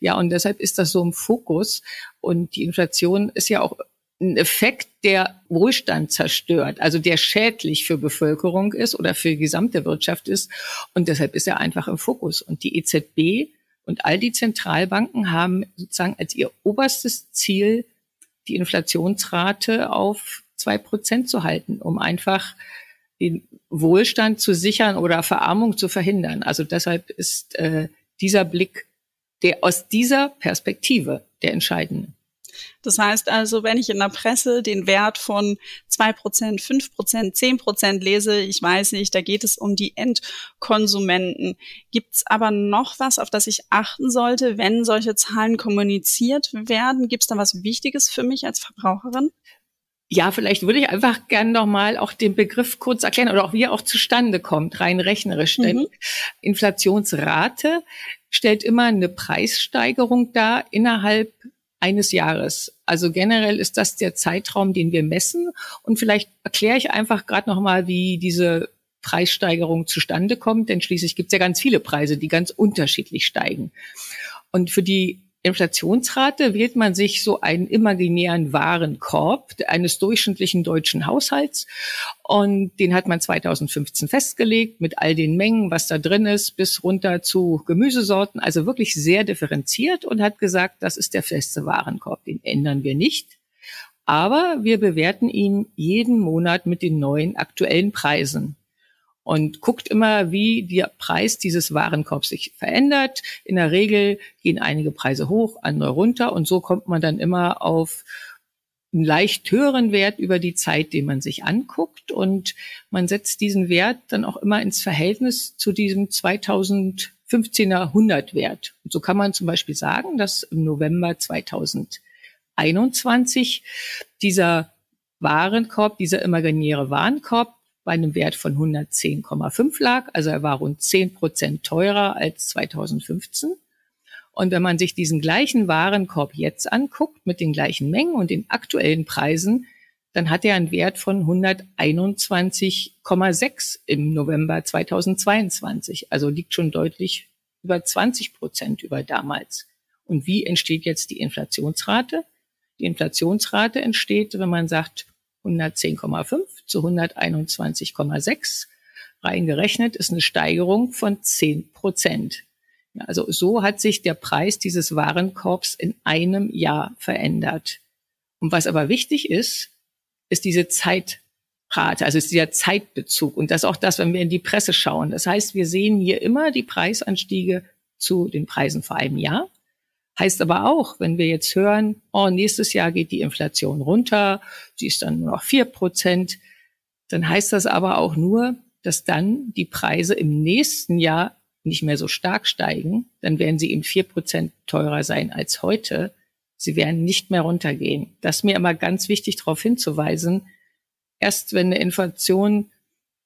Ja, 0.00 0.16
und 0.16 0.30
deshalb 0.30 0.60
ist 0.60 0.78
das 0.78 0.92
so 0.92 1.02
im 1.02 1.12
Fokus. 1.12 1.82
Und 2.20 2.56
die 2.56 2.64
Inflation 2.64 3.30
ist 3.34 3.48
ja 3.48 3.60
auch 3.60 3.78
ein 4.20 4.36
Effekt, 4.36 4.88
der 5.04 5.42
Wohlstand 5.48 6.12
zerstört, 6.12 6.80
also 6.80 6.98
der 6.98 7.16
schädlich 7.16 7.84
für 7.84 7.98
Bevölkerung 7.98 8.72
ist 8.72 8.94
oder 8.94 9.14
für 9.14 9.30
die 9.30 9.38
gesamte 9.38 9.84
Wirtschaft 9.84 10.28
ist. 10.28 10.50
Und 10.94 11.08
deshalb 11.08 11.34
ist 11.34 11.48
er 11.48 11.58
einfach 11.58 11.88
im 11.88 11.98
Fokus. 11.98 12.40
Und 12.40 12.62
die 12.62 12.76
EZB 12.78 13.52
und 13.84 14.04
all 14.04 14.18
die 14.18 14.32
Zentralbanken 14.32 15.32
haben 15.32 15.66
sozusagen 15.76 16.14
als 16.18 16.34
ihr 16.34 16.50
oberstes 16.62 17.30
Ziel 17.32 17.84
die 18.48 18.56
Inflationsrate 18.56 19.90
auf 19.90 20.42
zwei 20.56 20.78
Prozent 20.78 21.28
zu 21.28 21.42
halten, 21.42 21.78
um 21.80 21.98
einfach 21.98 22.54
den 23.20 23.46
Wohlstand 23.70 24.40
zu 24.40 24.54
sichern 24.54 24.96
oder 24.96 25.22
Verarmung 25.22 25.76
zu 25.76 25.88
verhindern. 25.88 26.42
Also 26.42 26.64
deshalb 26.64 27.10
ist 27.10 27.54
äh, 27.56 27.88
dieser 28.20 28.44
Blick 28.44 28.86
der 29.42 29.58
aus 29.62 29.88
dieser 29.88 30.28
Perspektive 30.28 31.24
der 31.42 31.52
entscheidende. 31.52 32.08
Das 32.82 32.98
heißt 32.98 33.28
also, 33.28 33.62
wenn 33.62 33.78
ich 33.78 33.90
in 33.90 33.98
der 33.98 34.08
Presse 34.08 34.62
den 34.62 34.86
Wert 34.86 35.18
von 35.18 35.58
zwei 35.88 36.12
Prozent, 36.12 36.60
fünf 36.60 36.94
Prozent, 36.94 37.36
zehn 37.36 37.58
Prozent 37.58 38.02
lese, 38.02 38.40
ich 38.40 38.60
weiß 38.62 38.92
nicht, 38.92 39.14
da 39.14 39.20
geht 39.20 39.44
es 39.44 39.58
um 39.58 39.76
die 39.76 39.96
Endkonsumenten. 39.96 41.56
Gibt 41.90 42.14
es 42.14 42.22
aber 42.26 42.50
noch 42.50 42.98
was, 42.98 43.18
auf 43.18 43.30
das 43.30 43.46
ich 43.46 43.60
achten 43.70 44.10
sollte, 44.10 44.58
wenn 44.58 44.84
solche 44.84 45.14
Zahlen 45.14 45.56
kommuniziert 45.56 46.50
werden? 46.52 47.08
Gibt 47.08 47.24
es 47.24 47.26
da 47.26 47.36
was 47.36 47.62
Wichtiges 47.62 48.08
für 48.08 48.22
mich 48.22 48.44
als 48.46 48.58
Verbraucherin? 48.58 49.30
Ja, 50.14 50.30
vielleicht 50.30 50.66
würde 50.66 50.78
ich 50.78 50.90
einfach 50.90 51.26
gerne 51.28 51.52
nochmal 51.52 51.96
auch 51.96 52.12
den 52.12 52.34
Begriff 52.34 52.78
kurz 52.78 53.02
erklären 53.02 53.30
oder 53.30 53.44
auch 53.44 53.54
wie 53.54 53.62
er 53.62 53.72
auch 53.72 53.80
zustande 53.80 54.40
kommt, 54.40 54.78
rein 54.78 55.00
rechnerisch. 55.00 55.56
Denn 55.56 55.78
mhm. 55.78 55.86
Inflationsrate 56.42 57.82
stellt 58.28 58.62
immer 58.62 58.84
eine 58.84 59.08
Preissteigerung 59.08 60.34
dar 60.34 60.66
innerhalb 60.70 61.32
eines 61.82 62.12
Jahres. 62.12 62.72
Also 62.86 63.10
generell 63.10 63.58
ist 63.58 63.76
das 63.76 63.96
der 63.96 64.14
Zeitraum, 64.14 64.72
den 64.72 64.92
wir 64.92 65.02
messen. 65.02 65.50
Und 65.82 65.98
vielleicht 65.98 66.30
erkläre 66.44 66.78
ich 66.78 66.90
einfach 66.90 67.26
gerade 67.26 67.50
nochmal, 67.50 67.86
wie 67.86 68.18
diese 68.18 68.68
Preissteigerung 69.02 69.88
zustande 69.88 70.36
kommt, 70.36 70.68
denn 70.68 70.80
schließlich 70.80 71.16
gibt 71.16 71.28
es 71.28 71.32
ja 71.32 71.38
ganz 71.40 71.60
viele 71.60 71.80
Preise, 71.80 72.16
die 72.16 72.28
ganz 72.28 72.50
unterschiedlich 72.50 73.26
steigen. 73.26 73.72
Und 74.52 74.70
für 74.70 74.82
die 74.82 75.20
Inflationsrate? 75.42 76.54
Wählt 76.54 76.76
man 76.76 76.94
sich 76.94 77.24
so 77.24 77.40
einen 77.40 77.66
imaginären 77.66 78.52
Warenkorb 78.52 79.54
eines 79.66 79.98
durchschnittlichen 79.98 80.64
deutschen 80.64 81.06
Haushalts? 81.06 81.66
Und 82.22 82.78
den 82.78 82.94
hat 82.94 83.08
man 83.08 83.20
2015 83.20 84.08
festgelegt 84.08 84.80
mit 84.80 84.98
all 84.98 85.14
den 85.14 85.36
Mengen, 85.36 85.70
was 85.70 85.88
da 85.88 85.98
drin 85.98 86.26
ist, 86.26 86.52
bis 86.52 86.84
runter 86.84 87.22
zu 87.22 87.62
Gemüsesorten, 87.66 88.40
also 88.40 88.66
wirklich 88.66 88.94
sehr 88.94 89.24
differenziert 89.24 90.04
und 90.04 90.22
hat 90.22 90.38
gesagt, 90.38 90.76
das 90.80 90.96
ist 90.96 91.14
der 91.14 91.22
feste 91.22 91.66
Warenkorb, 91.66 92.24
den 92.24 92.40
ändern 92.42 92.84
wir 92.84 92.94
nicht. 92.94 93.38
Aber 94.04 94.58
wir 94.62 94.78
bewerten 94.78 95.28
ihn 95.28 95.66
jeden 95.76 96.18
Monat 96.18 96.66
mit 96.66 96.82
den 96.82 96.98
neuen 96.98 97.36
aktuellen 97.36 97.92
Preisen 97.92 98.56
und 99.24 99.60
guckt 99.60 99.88
immer, 99.88 100.32
wie 100.32 100.64
der 100.64 100.90
Preis 100.98 101.38
dieses 101.38 101.72
Warenkorbs 101.72 102.28
sich 102.28 102.52
verändert. 102.56 103.22
In 103.44 103.56
der 103.56 103.70
Regel 103.70 104.18
gehen 104.42 104.58
einige 104.58 104.90
Preise 104.90 105.28
hoch, 105.28 105.56
andere 105.62 105.90
runter 105.90 106.32
und 106.32 106.48
so 106.48 106.60
kommt 106.60 106.88
man 106.88 107.00
dann 107.00 107.18
immer 107.18 107.62
auf 107.62 108.04
einen 108.92 109.04
leicht 109.04 109.50
höheren 109.50 109.90
Wert 109.92 110.18
über 110.18 110.38
die 110.38 110.54
Zeit, 110.54 110.92
den 110.92 111.06
man 111.06 111.22
sich 111.22 111.44
anguckt 111.44 112.12
und 112.12 112.54
man 112.90 113.08
setzt 113.08 113.40
diesen 113.40 113.70
Wert 113.70 114.00
dann 114.08 114.26
auch 114.26 114.36
immer 114.36 114.60
ins 114.60 114.82
Verhältnis 114.82 115.56
zu 115.56 115.72
diesem 115.72 116.08
2015er 116.08 117.86
100 117.86 118.34
Wert. 118.34 118.74
Und 118.84 118.92
so 118.92 119.00
kann 119.00 119.16
man 119.16 119.32
zum 119.32 119.46
Beispiel 119.46 119.74
sagen, 119.74 120.18
dass 120.18 120.42
im 120.42 120.64
November 120.64 121.18
2021 121.18 123.62
dieser 124.20 124.74
Warenkorb, 125.20 125.96
dieser 125.98 126.20
imaginäre 126.22 126.90
Warenkorb 126.90 127.54
bei 127.84 127.92
einem 127.92 128.14
Wert 128.14 128.34
von 128.34 128.56
110,5 128.56 129.82
lag. 129.82 130.08
Also 130.12 130.30
er 130.30 130.42
war 130.42 130.58
rund 130.58 130.82
10 130.82 131.14
Prozent 131.14 131.64
teurer 131.64 132.16
als 132.16 132.48
2015. 132.48 133.54
Und 134.32 134.50
wenn 134.50 134.62
man 134.62 134.78
sich 134.78 134.94
diesen 134.94 135.20
gleichen 135.20 135.68
Warenkorb 135.68 136.34
jetzt 136.34 136.72
anguckt, 136.72 137.26
mit 137.26 137.40
den 137.40 137.52
gleichen 137.52 137.90
Mengen 137.90 138.14
und 138.14 138.30
den 138.30 138.46
aktuellen 138.48 139.04
Preisen, 139.04 139.66
dann 140.14 140.30
hat 140.30 140.44
er 140.44 140.54
einen 140.54 140.70
Wert 140.70 140.98
von 140.98 141.24
121,6 141.24 143.78
im 143.86 144.12
November 144.12 144.62
2022. 144.64 146.12
Also 146.12 146.28
liegt 146.28 146.54
schon 146.54 146.70
deutlich 146.70 147.28
über 147.62 147.84
20 147.84 148.34
Prozent 148.34 148.82
über 148.82 149.02
damals. 149.02 149.66
Und 150.04 150.26
wie 150.26 150.44
entsteht 150.44 150.84
jetzt 150.84 151.10
die 151.10 151.20
Inflationsrate? 151.20 152.24
Die 152.78 152.84
Inflationsrate 152.84 153.80
entsteht, 153.80 154.38
wenn 154.38 154.48
man 154.48 154.68
sagt, 154.68 155.06
110,5 155.44 156.40
zu 156.66 156.80
121,6 156.80 158.66
reingerechnet 159.22 159.96
ist 159.96 160.10
eine 160.10 160.20
Steigerung 160.20 160.92
von 160.92 161.22
10 161.22 161.72
Prozent. 161.72 162.44
Also 162.98 163.30
so 163.30 163.62
hat 163.62 163.80
sich 163.80 164.02
der 164.02 164.14
Preis 164.14 164.58
dieses 164.58 164.94
Warenkorbs 164.94 165.74
in 165.74 165.94
einem 166.04 166.50
Jahr 166.50 166.94
verändert. 166.98 167.80
Und 168.38 168.52
was 168.52 168.66
aber 168.66 168.88
wichtig 168.88 169.30
ist, 169.30 169.70
ist 170.28 170.44
diese 170.44 170.68
Zeitrate, 170.68 172.04
also 172.04 172.18
ist 172.18 172.32
dieser 172.32 172.50
Zeitbezug. 172.50 173.36
Und 173.36 173.50
das 173.50 173.62
ist 173.62 173.68
auch 173.68 173.76
das, 173.76 173.98
wenn 173.98 174.12
wir 174.12 174.20
in 174.20 174.28
die 174.28 174.38
Presse 174.38 174.72
schauen. 174.72 175.10
Das 175.10 175.26
heißt, 175.26 175.54
wir 175.54 175.66
sehen 175.66 176.00
hier 176.00 176.20
immer 176.20 176.50
die 176.50 176.62
Preisanstiege 176.62 177.64
zu 177.96 178.28
den 178.28 178.46
Preisen 178.46 178.82
vor 178.82 178.96
einem 178.96 179.16
Jahr. 179.16 179.48
Heißt 180.18 180.42
aber 180.42 180.70
auch, 180.70 181.00
wenn 181.00 181.16
wir 181.16 181.26
jetzt 181.26 181.54
hören, 181.54 182.02
oh, 182.12 182.28
nächstes 182.28 182.72
Jahr 182.74 182.92
geht 182.92 183.12
die 183.12 183.22
Inflation 183.22 183.80
runter, 183.80 184.40
sie 184.76 184.86
ist 184.86 185.02
dann 185.02 185.20
nur 185.20 185.30
noch 185.32 185.42
vier 185.42 185.64
Prozent, 185.64 186.38
dann 187.08 187.28
heißt 187.28 187.52
das 187.52 187.66
aber 187.66 187.98
auch 187.98 188.16
nur, 188.16 188.56
dass 188.82 189.04
dann 189.04 189.52
die 189.54 189.64
Preise 189.64 190.14
im 190.14 190.42
nächsten 190.42 190.98
Jahr 190.98 191.36
nicht 191.64 191.82
mehr 191.82 191.96
so 191.96 192.08
stark 192.08 192.46
steigen, 192.46 193.06
dann 193.20 193.38
werden 193.38 193.58
sie 193.58 193.70
eben 193.70 193.84
vier 193.84 194.02
Prozent 194.02 194.52
teurer 194.66 195.04
sein 195.04 195.32
als 195.32 195.62
heute. 195.62 196.12
Sie 196.56 196.76
werden 196.76 197.04
nicht 197.04 197.30
mehr 197.30 197.42
runtergehen. 197.42 198.16
Das 198.20 198.36
ist 198.36 198.44
mir 198.44 198.56
immer 198.56 198.74
ganz 198.74 199.08
wichtig, 199.08 199.36
darauf 199.36 199.62
hinzuweisen. 199.62 200.42
Erst 201.20 201.52
wenn 201.52 201.66
eine 201.66 201.78
Inflation 201.78 202.70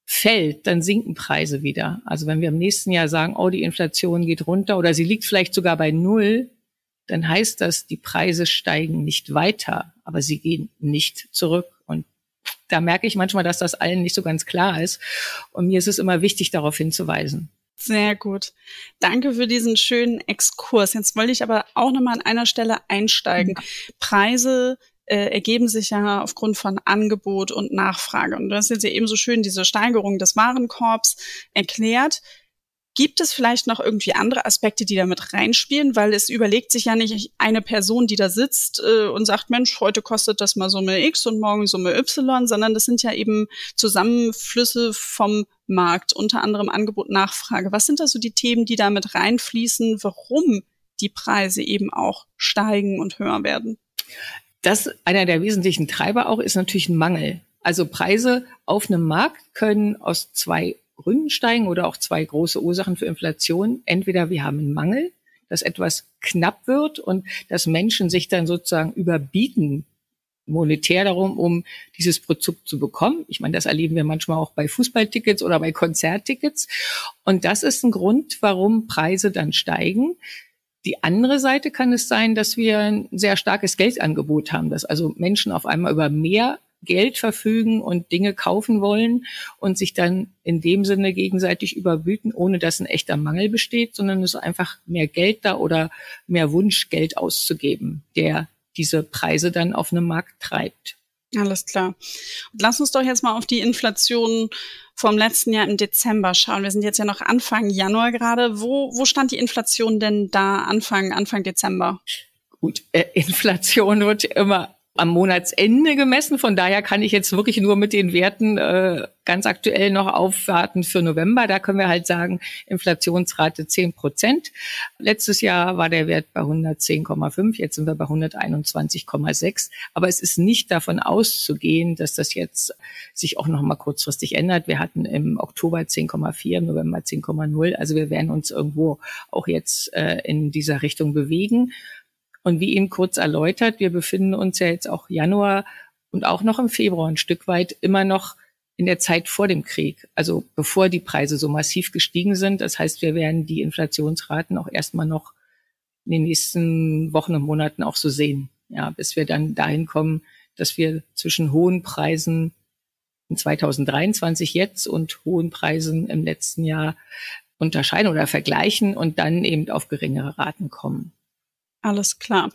fällt, 0.04 0.66
dann 0.66 0.82
sinken 0.82 1.14
Preise 1.14 1.62
wieder. 1.62 2.02
Also 2.04 2.26
wenn 2.26 2.40
wir 2.40 2.48
im 2.48 2.58
nächsten 2.58 2.92
Jahr 2.92 3.08
sagen, 3.08 3.34
oh, 3.36 3.50
die 3.50 3.62
Inflation 3.62 4.24
geht 4.24 4.46
runter 4.46 4.78
oder 4.78 4.94
sie 4.94 5.04
liegt 5.04 5.24
vielleicht 5.24 5.54
sogar 5.54 5.76
bei 5.76 5.90
Null, 5.90 6.50
dann 7.06 7.28
heißt 7.28 7.60
das, 7.60 7.86
die 7.86 7.96
Preise 7.96 8.46
steigen 8.46 9.04
nicht 9.04 9.32
weiter, 9.32 9.94
aber 10.04 10.22
sie 10.22 10.38
gehen 10.38 10.70
nicht 10.78 11.28
zurück. 11.32 11.66
Und 11.86 12.04
da 12.68 12.80
merke 12.80 13.06
ich 13.06 13.16
manchmal, 13.16 13.44
dass 13.44 13.58
das 13.58 13.74
allen 13.74 14.02
nicht 14.02 14.14
so 14.14 14.22
ganz 14.22 14.46
klar 14.46 14.82
ist. 14.82 15.00
Und 15.52 15.68
mir 15.68 15.78
ist 15.78 15.88
es 15.88 15.98
immer 15.98 16.22
wichtig, 16.22 16.50
darauf 16.50 16.76
hinzuweisen. 16.76 17.50
Sehr 17.76 18.16
gut. 18.16 18.52
Danke 19.00 19.34
für 19.34 19.46
diesen 19.46 19.76
schönen 19.76 20.20
Exkurs. 20.20 20.94
Jetzt 20.94 21.14
wollte 21.14 21.32
ich 21.32 21.42
aber 21.42 21.66
auch 21.74 21.92
nochmal 21.92 22.14
an 22.14 22.22
einer 22.22 22.46
Stelle 22.46 22.78
einsteigen. 22.88 23.54
Preise 24.00 24.78
äh, 25.04 25.30
ergeben 25.30 25.68
sich 25.68 25.90
ja 25.90 26.22
aufgrund 26.22 26.56
von 26.56 26.80
Angebot 26.84 27.52
und 27.52 27.72
Nachfrage. 27.72 28.36
Und 28.36 28.48
das 28.48 28.66
ist 28.66 28.70
jetzt 28.70 28.82
ja 28.84 28.90
eben 28.90 29.06
so 29.06 29.16
schön 29.16 29.42
diese 29.42 29.64
Steigerung 29.64 30.18
des 30.18 30.36
Warenkorbs 30.36 31.16
erklärt. 31.54 32.22
Gibt 32.96 33.20
es 33.20 33.34
vielleicht 33.34 33.66
noch 33.66 33.78
irgendwie 33.78 34.14
andere 34.14 34.46
Aspekte, 34.46 34.86
die 34.86 34.96
da 34.96 35.04
mit 35.04 35.34
reinspielen? 35.34 35.94
Weil 35.96 36.14
es 36.14 36.30
überlegt 36.30 36.72
sich 36.72 36.86
ja 36.86 36.96
nicht 36.96 37.30
eine 37.36 37.60
Person, 37.60 38.06
die 38.06 38.16
da 38.16 38.30
sitzt 38.30 38.82
äh, 38.82 39.08
und 39.08 39.26
sagt, 39.26 39.50
Mensch, 39.50 39.78
heute 39.80 40.00
kostet 40.00 40.40
das 40.40 40.56
mal 40.56 40.70
Summe 40.70 41.04
X 41.04 41.26
und 41.26 41.38
morgen 41.38 41.66
Summe 41.66 41.94
Y, 41.94 42.46
sondern 42.46 42.72
das 42.72 42.86
sind 42.86 43.02
ja 43.02 43.12
eben 43.12 43.48
Zusammenflüsse 43.74 44.94
vom 44.94 45.44
Markt, 45.66 46.14
unter 46.14 46.42
anderem 46.42 46.70
Angebot, 46.70 47.10
Nachfrage. 47.10 47.70
Was 47.70 47.84
sind 47.84 48.00
da 48.00 48.06
so 48.06 48.18
die 48.18 48.30
Themen, 48.30 48.64
die 48.64 48.76
da 48.76 48.88
mit 48.88 49.14
reinfließen, 49.14 50.02
warum 50.02 50.62
die 51.00 51.10
Preise 51.10 51.62
eben 51.62 51.92
auch 51.92 52.24
steigen 52.38 52.98
und 52.98 53.18
höher 53.18 53.44
werden? 53.44 53.76
Das 54.62 54.88
einer 55.04 55.26
der 55.26 55.42
wesentlichen 55.42 55.86
Treiber 55.86 56.30
auch 56.30 56.38
ist 56.38 56.54
natürlich 56.54 56.88
ein 56.88 56.96
Mangel. 56.96 57.42
Also 57.60 57.84
Preise 57.84 58.46
auf 58.64 58.88
einem 58.88 59.02
Markt 59.02 59.42
können 59.52 60.00
aus 60.00 60.32
zwei 60.32 60.76
Gründen 60.96 61.30
steigen 61.30 61.68
oder 61.68 61.86
auch 61.86 61.96
zwei 61.96 62.24
große 62.24 62.62
Ursachen 62.62 62.96
für 62.96 63.06
Inflation. 63.06 63.82
Entweder 63.86 64.30
wir 64.30 64.44
haben 64.44 64.58
einen 64.58 64.72
Mangel, 64.72 65.12
dass 65.48 65.62
etwas 65.62 66.06
knapp 66.20 66.66
wird 66.66 66.98
und 66.98 67.26
dass 67.48 67.66
Menschen 67.66 68.10
sich 68.10 68.28
dann 68.28 68.46
sozusagen 68.46 68.92
überbieten 68.92 69.84
monetär 70.46 71.04
darum, 71.04 71.38
um 71.38 71.64
dieses 71.98 72.20
Produkt 72.20 72.68
zu 72.68 72.78
bekommen. 72.78 73.24
Ich 73.28 73.40
meine, 73.40 73.52
das 73.52 73.66
erleben 73.66 73.96
wir 73.96 74.04
manchmal 74.04 74.38
auch 74.38 74.52
bei 74.52 74.68
Fußballtickets 74.68 75.42
oder 75.42 75.58
bei 75.58 75.72
Konzerttickets. 75.72 76.68
Und 77.24 77.44
das 77.44 77.62
ist 77.62 77.82
ein 77.84 77.90
Grund, 77.90 78.38
warum 78.40 78.86
Preise 78.86 79.30
dann 79.30 79.52
steigen. 79.52 80.16
Die 80.84 81.02
andere 81.02 81.40
Seite 81.40 81.72
kann 81.72 81.92
es 81.92 82.06
sein, 82.06 82.36
dass 82.36 82.56
wir 82.56 82.78
ein 82.78 83.08
sehr 83.10 83.36
starkes 83.36 83.76
Geldangebot 83.76 84.52
haben, 84.52 84.70
dass 84.70 84.84
also 84.84 85.12
Menschen 85.16 85.50
auf 85.50 85.66
einmal 85.66 85.92
über 85.92 86.08
mehr 86.08 86.60
Geld 86.82 87.18
verfügen 87.18 87.80
und 87.80 88.12
Dinge 88.12 88.34
kaufen 88.34 88.80
wollen 88.80 89.26
und 89.58 89.76
sich 89.78 89.94
dann 89.94 90.28
in 90.42 90.60
dem 90.60 90.84
Sinne 90.84 91.12
gegenseitig 91.12 91.76
überbüten, 91.76 92.32
ohne 92.32 92.58
dass 92.58 92.80
ein 92.80 92.86
echter 92.86 93.16
Mangel 93.16 93.48
besteht, 93.48 93.94
sondern 93.94 94.22
es 94.22 94.34
ist 94.34 94.40
einfach 94.40 94.78
mehr 94.86 95.06
Geld 95.06 95.44
da 95.44 95.56
oder 95.56 95.90
mehr 96.26 96.52
Wunsch, 96.52 96.88
Geld 96.90 97.16
auszugeben, 97.16 98.02
der 98.14 98.48
diese 98.76 99.02
Preise 99.02 99.50
dann 99.50 99.72
auf 99.72 99.92
einem 99.92 100.06
Markt 100.06 100.40
treibt. 100.40 100.96
Alles 101.34 101.66
klar. 101.66 101.94
Und 102.52 102.62
lass 102.62 102.80
uns 102.80 102.92
doch 102.92 103.02
jetzt 103.02 103.22
mal 103.22 103.36
auf 103.36 103.46
die 103.46 103.60
Inflation 103.60 104.48
vom 104.94 105.18
letzten 105.18 105.52
Jahr 105.52 105.68
im 105.68 105.76
Dezember 105.76 106.34
schauen. 106.34 106.62
Wir 106.62 106.70
sind 106.70 106.82
jetzt 106.82 106.98
ja 106.98 107.04
noch 107.04 107.20
Anfang 107.20 107.68
Januar 107.68 108.12
gerade. 108.12 108.60
Wo, 108.60 108.96
wo 108.96 109.04
stand 109.04 109.32
die 109.32 109.38
Inflation 109.38 110.00
denn 110.00 110.30
da 110.30 110.58
Anfang, 110.58 111.12
Anfang 111.12 111.42
Dezember? 111.42 112.00
Gut, 112.60 112.82
äh, 112.92 113.04
Inflation 113.14 114.00
wird 114.00 114.24
immer 114.24 114.75
am 114.98 115.08
Monatsende 115.08 115.96
gemessen. 115.96 116.38
Von 116.38 116.56
daher 116.56 116.82
kann 116.82 117.02
ich 117.02 117.12
jetzt 117.12 117.32
wirklich 117.32 117.58
nur 117.58 117.76
mit 117.76 117.92
den 117.92 118.12
Werten 118.12 118.58
äh, 118.58 119.06
ganz 119.26 119.44
aktuell 119.44 119.90
noch 119.90 120.06
aufwarten 120.06 120.84
für 120.84 121.02
November. 121.02 121.46
Da 121.46 121.58
können 121.58 121.78
wir 121.78 121.88
halt 121.88 122.06
sagen, 122.06 122.40
Inflationsrate 122.66 123.66
10 123.66 123.92
Prozent. 123.92 124.52
Letztes 124.98 125.40
Jahr 125.42 125.76
war 125.76 125.90
der 125.90 126.06
Wert 126.06 126.26
bei 126.32 126.40
110,5, 126.40 127.56
jetzt 127.56 127.74
sind 127.74 127.86
wir 127.86 127.94
bei 127.94 128.06
121,6. 128.06 129.70
Aber 129.92 130.08
es 130.08 130.20
ist 130.20 130.38
nicht 130.38 130.70
davon 130.70 131.00
auszugehen, 131.00 131.96
dass 131.96 132.14
das 132.14 132.34
jetzt 132.34 132.74
sich 133.12 133.38
auch 133.38 133.48
noch 133.48 133.62
mal 133.62 133.76
kurzfristig 133.76 134.36
ändert. 134.36 134.68
Wir 134.68 134.78
hatten 134.78 135.04
im 135.04 135.38
Oktober 135.38 135.78
10,4, 135.78 136.58
im 136.58 136.66
November 136.66 136.98
10,0. 136.98 137.74
Also 137.74 137.94
wir 137.94 138.10
werden 138.10 138.30
uns 138.30 138.50
irgendwo 138.50 138.98
auch 139.30 139.48
jetzt 139.48 139.92
äh, 139.92 140.20
in 140.24 140.50
dieser 140.50 140.82
Richtung 140.82 141.12
bewegen. 141.12 141.72
Und 142.46 142.60
wie 142.60 142.76
eben 142.76 142.90
kurz 142.90 143.16
erläutert, 143.16 143.80
wir 143.80 143.90
befinden 143.90 144.32
uns 144.32 144.60
ja 144.60 144.68
jetzt 144.68 144.88
auch 144.88 145.10
Januar 145.10 145.64
und 146.12 146.24
auch 146.24 146.42
noch 146.42 146.60
im 146.60 146.68
Februar 146.68 147.08
ein 147.08 147.16
Stück 147.16 147.48
weit 147.48 147.76
immer 147.80 148.04
noch 148.04 148.36
in 148.76 148.86
der 148.86 149.00
Zeit 149.00 149.28
vor 149.28 149.48
dem 149.48 149.64
Krieg, 149.64 150.06
also 150.14 150.44
bevor 150.54 150.88
die 150.88 151.00
Preise 151.00 151.38
so 151.38 151.48
massiv 151.48 151.90
gestiegen 151.90 152.36
sind. 152.36 152.60
Das 152.60 152.78
heißt, 152.78 153.02
wir 153.02 153.16
werden 153.16 153.46
die 153.46 153.62
Inflationsraten 153.62 154.58
auch 154.58 154.68
erstmal 154.70 155.06
noch 155.06 155.32
in 156.04 156.12
den 156.12 156.22
nächsten 156.22 157.12
Wochen 157.12 157.34
und 157.34 157.42
Monaten 157.42 157.82
auch 157.82 157.96
so 157.96 158.10
sehen, 158.10 158.48
ja, 158.68 158.90
bis 158.90 159.16
wir 159.16 159.26
dann 159.26 159.56
dahin 159.56 159.86
kommen, 159.86 160.22
dass 160.54 160.78
wir 160.78 161.02
zwischen 161.14 161.50
hohen 161.50 161.82
Preisen 161.82 162.54
in 163.28 163.36
2023 163.36 164.54
jetzt 164.54 164.86
und 164.86 165.18
hohen 165.24 165.50
Preisen 165.50 166.06
im 166.06 166.22
letzten 166.22 166.62
Jahr 166.62 166.94
unterscheiden 167.58 168.08
oder 168.08 168.28
vergleichen 168.28 168.96
und 168.96 169.18
dann 169.18 169.42
eben 169.42 169.68
auf 169.68 169.88
geringere 169.88 170.38
Raten 170.38 170.70
kommen. 170.70 171.10
Alles 171.86 172.18
klar. 172.18 172.50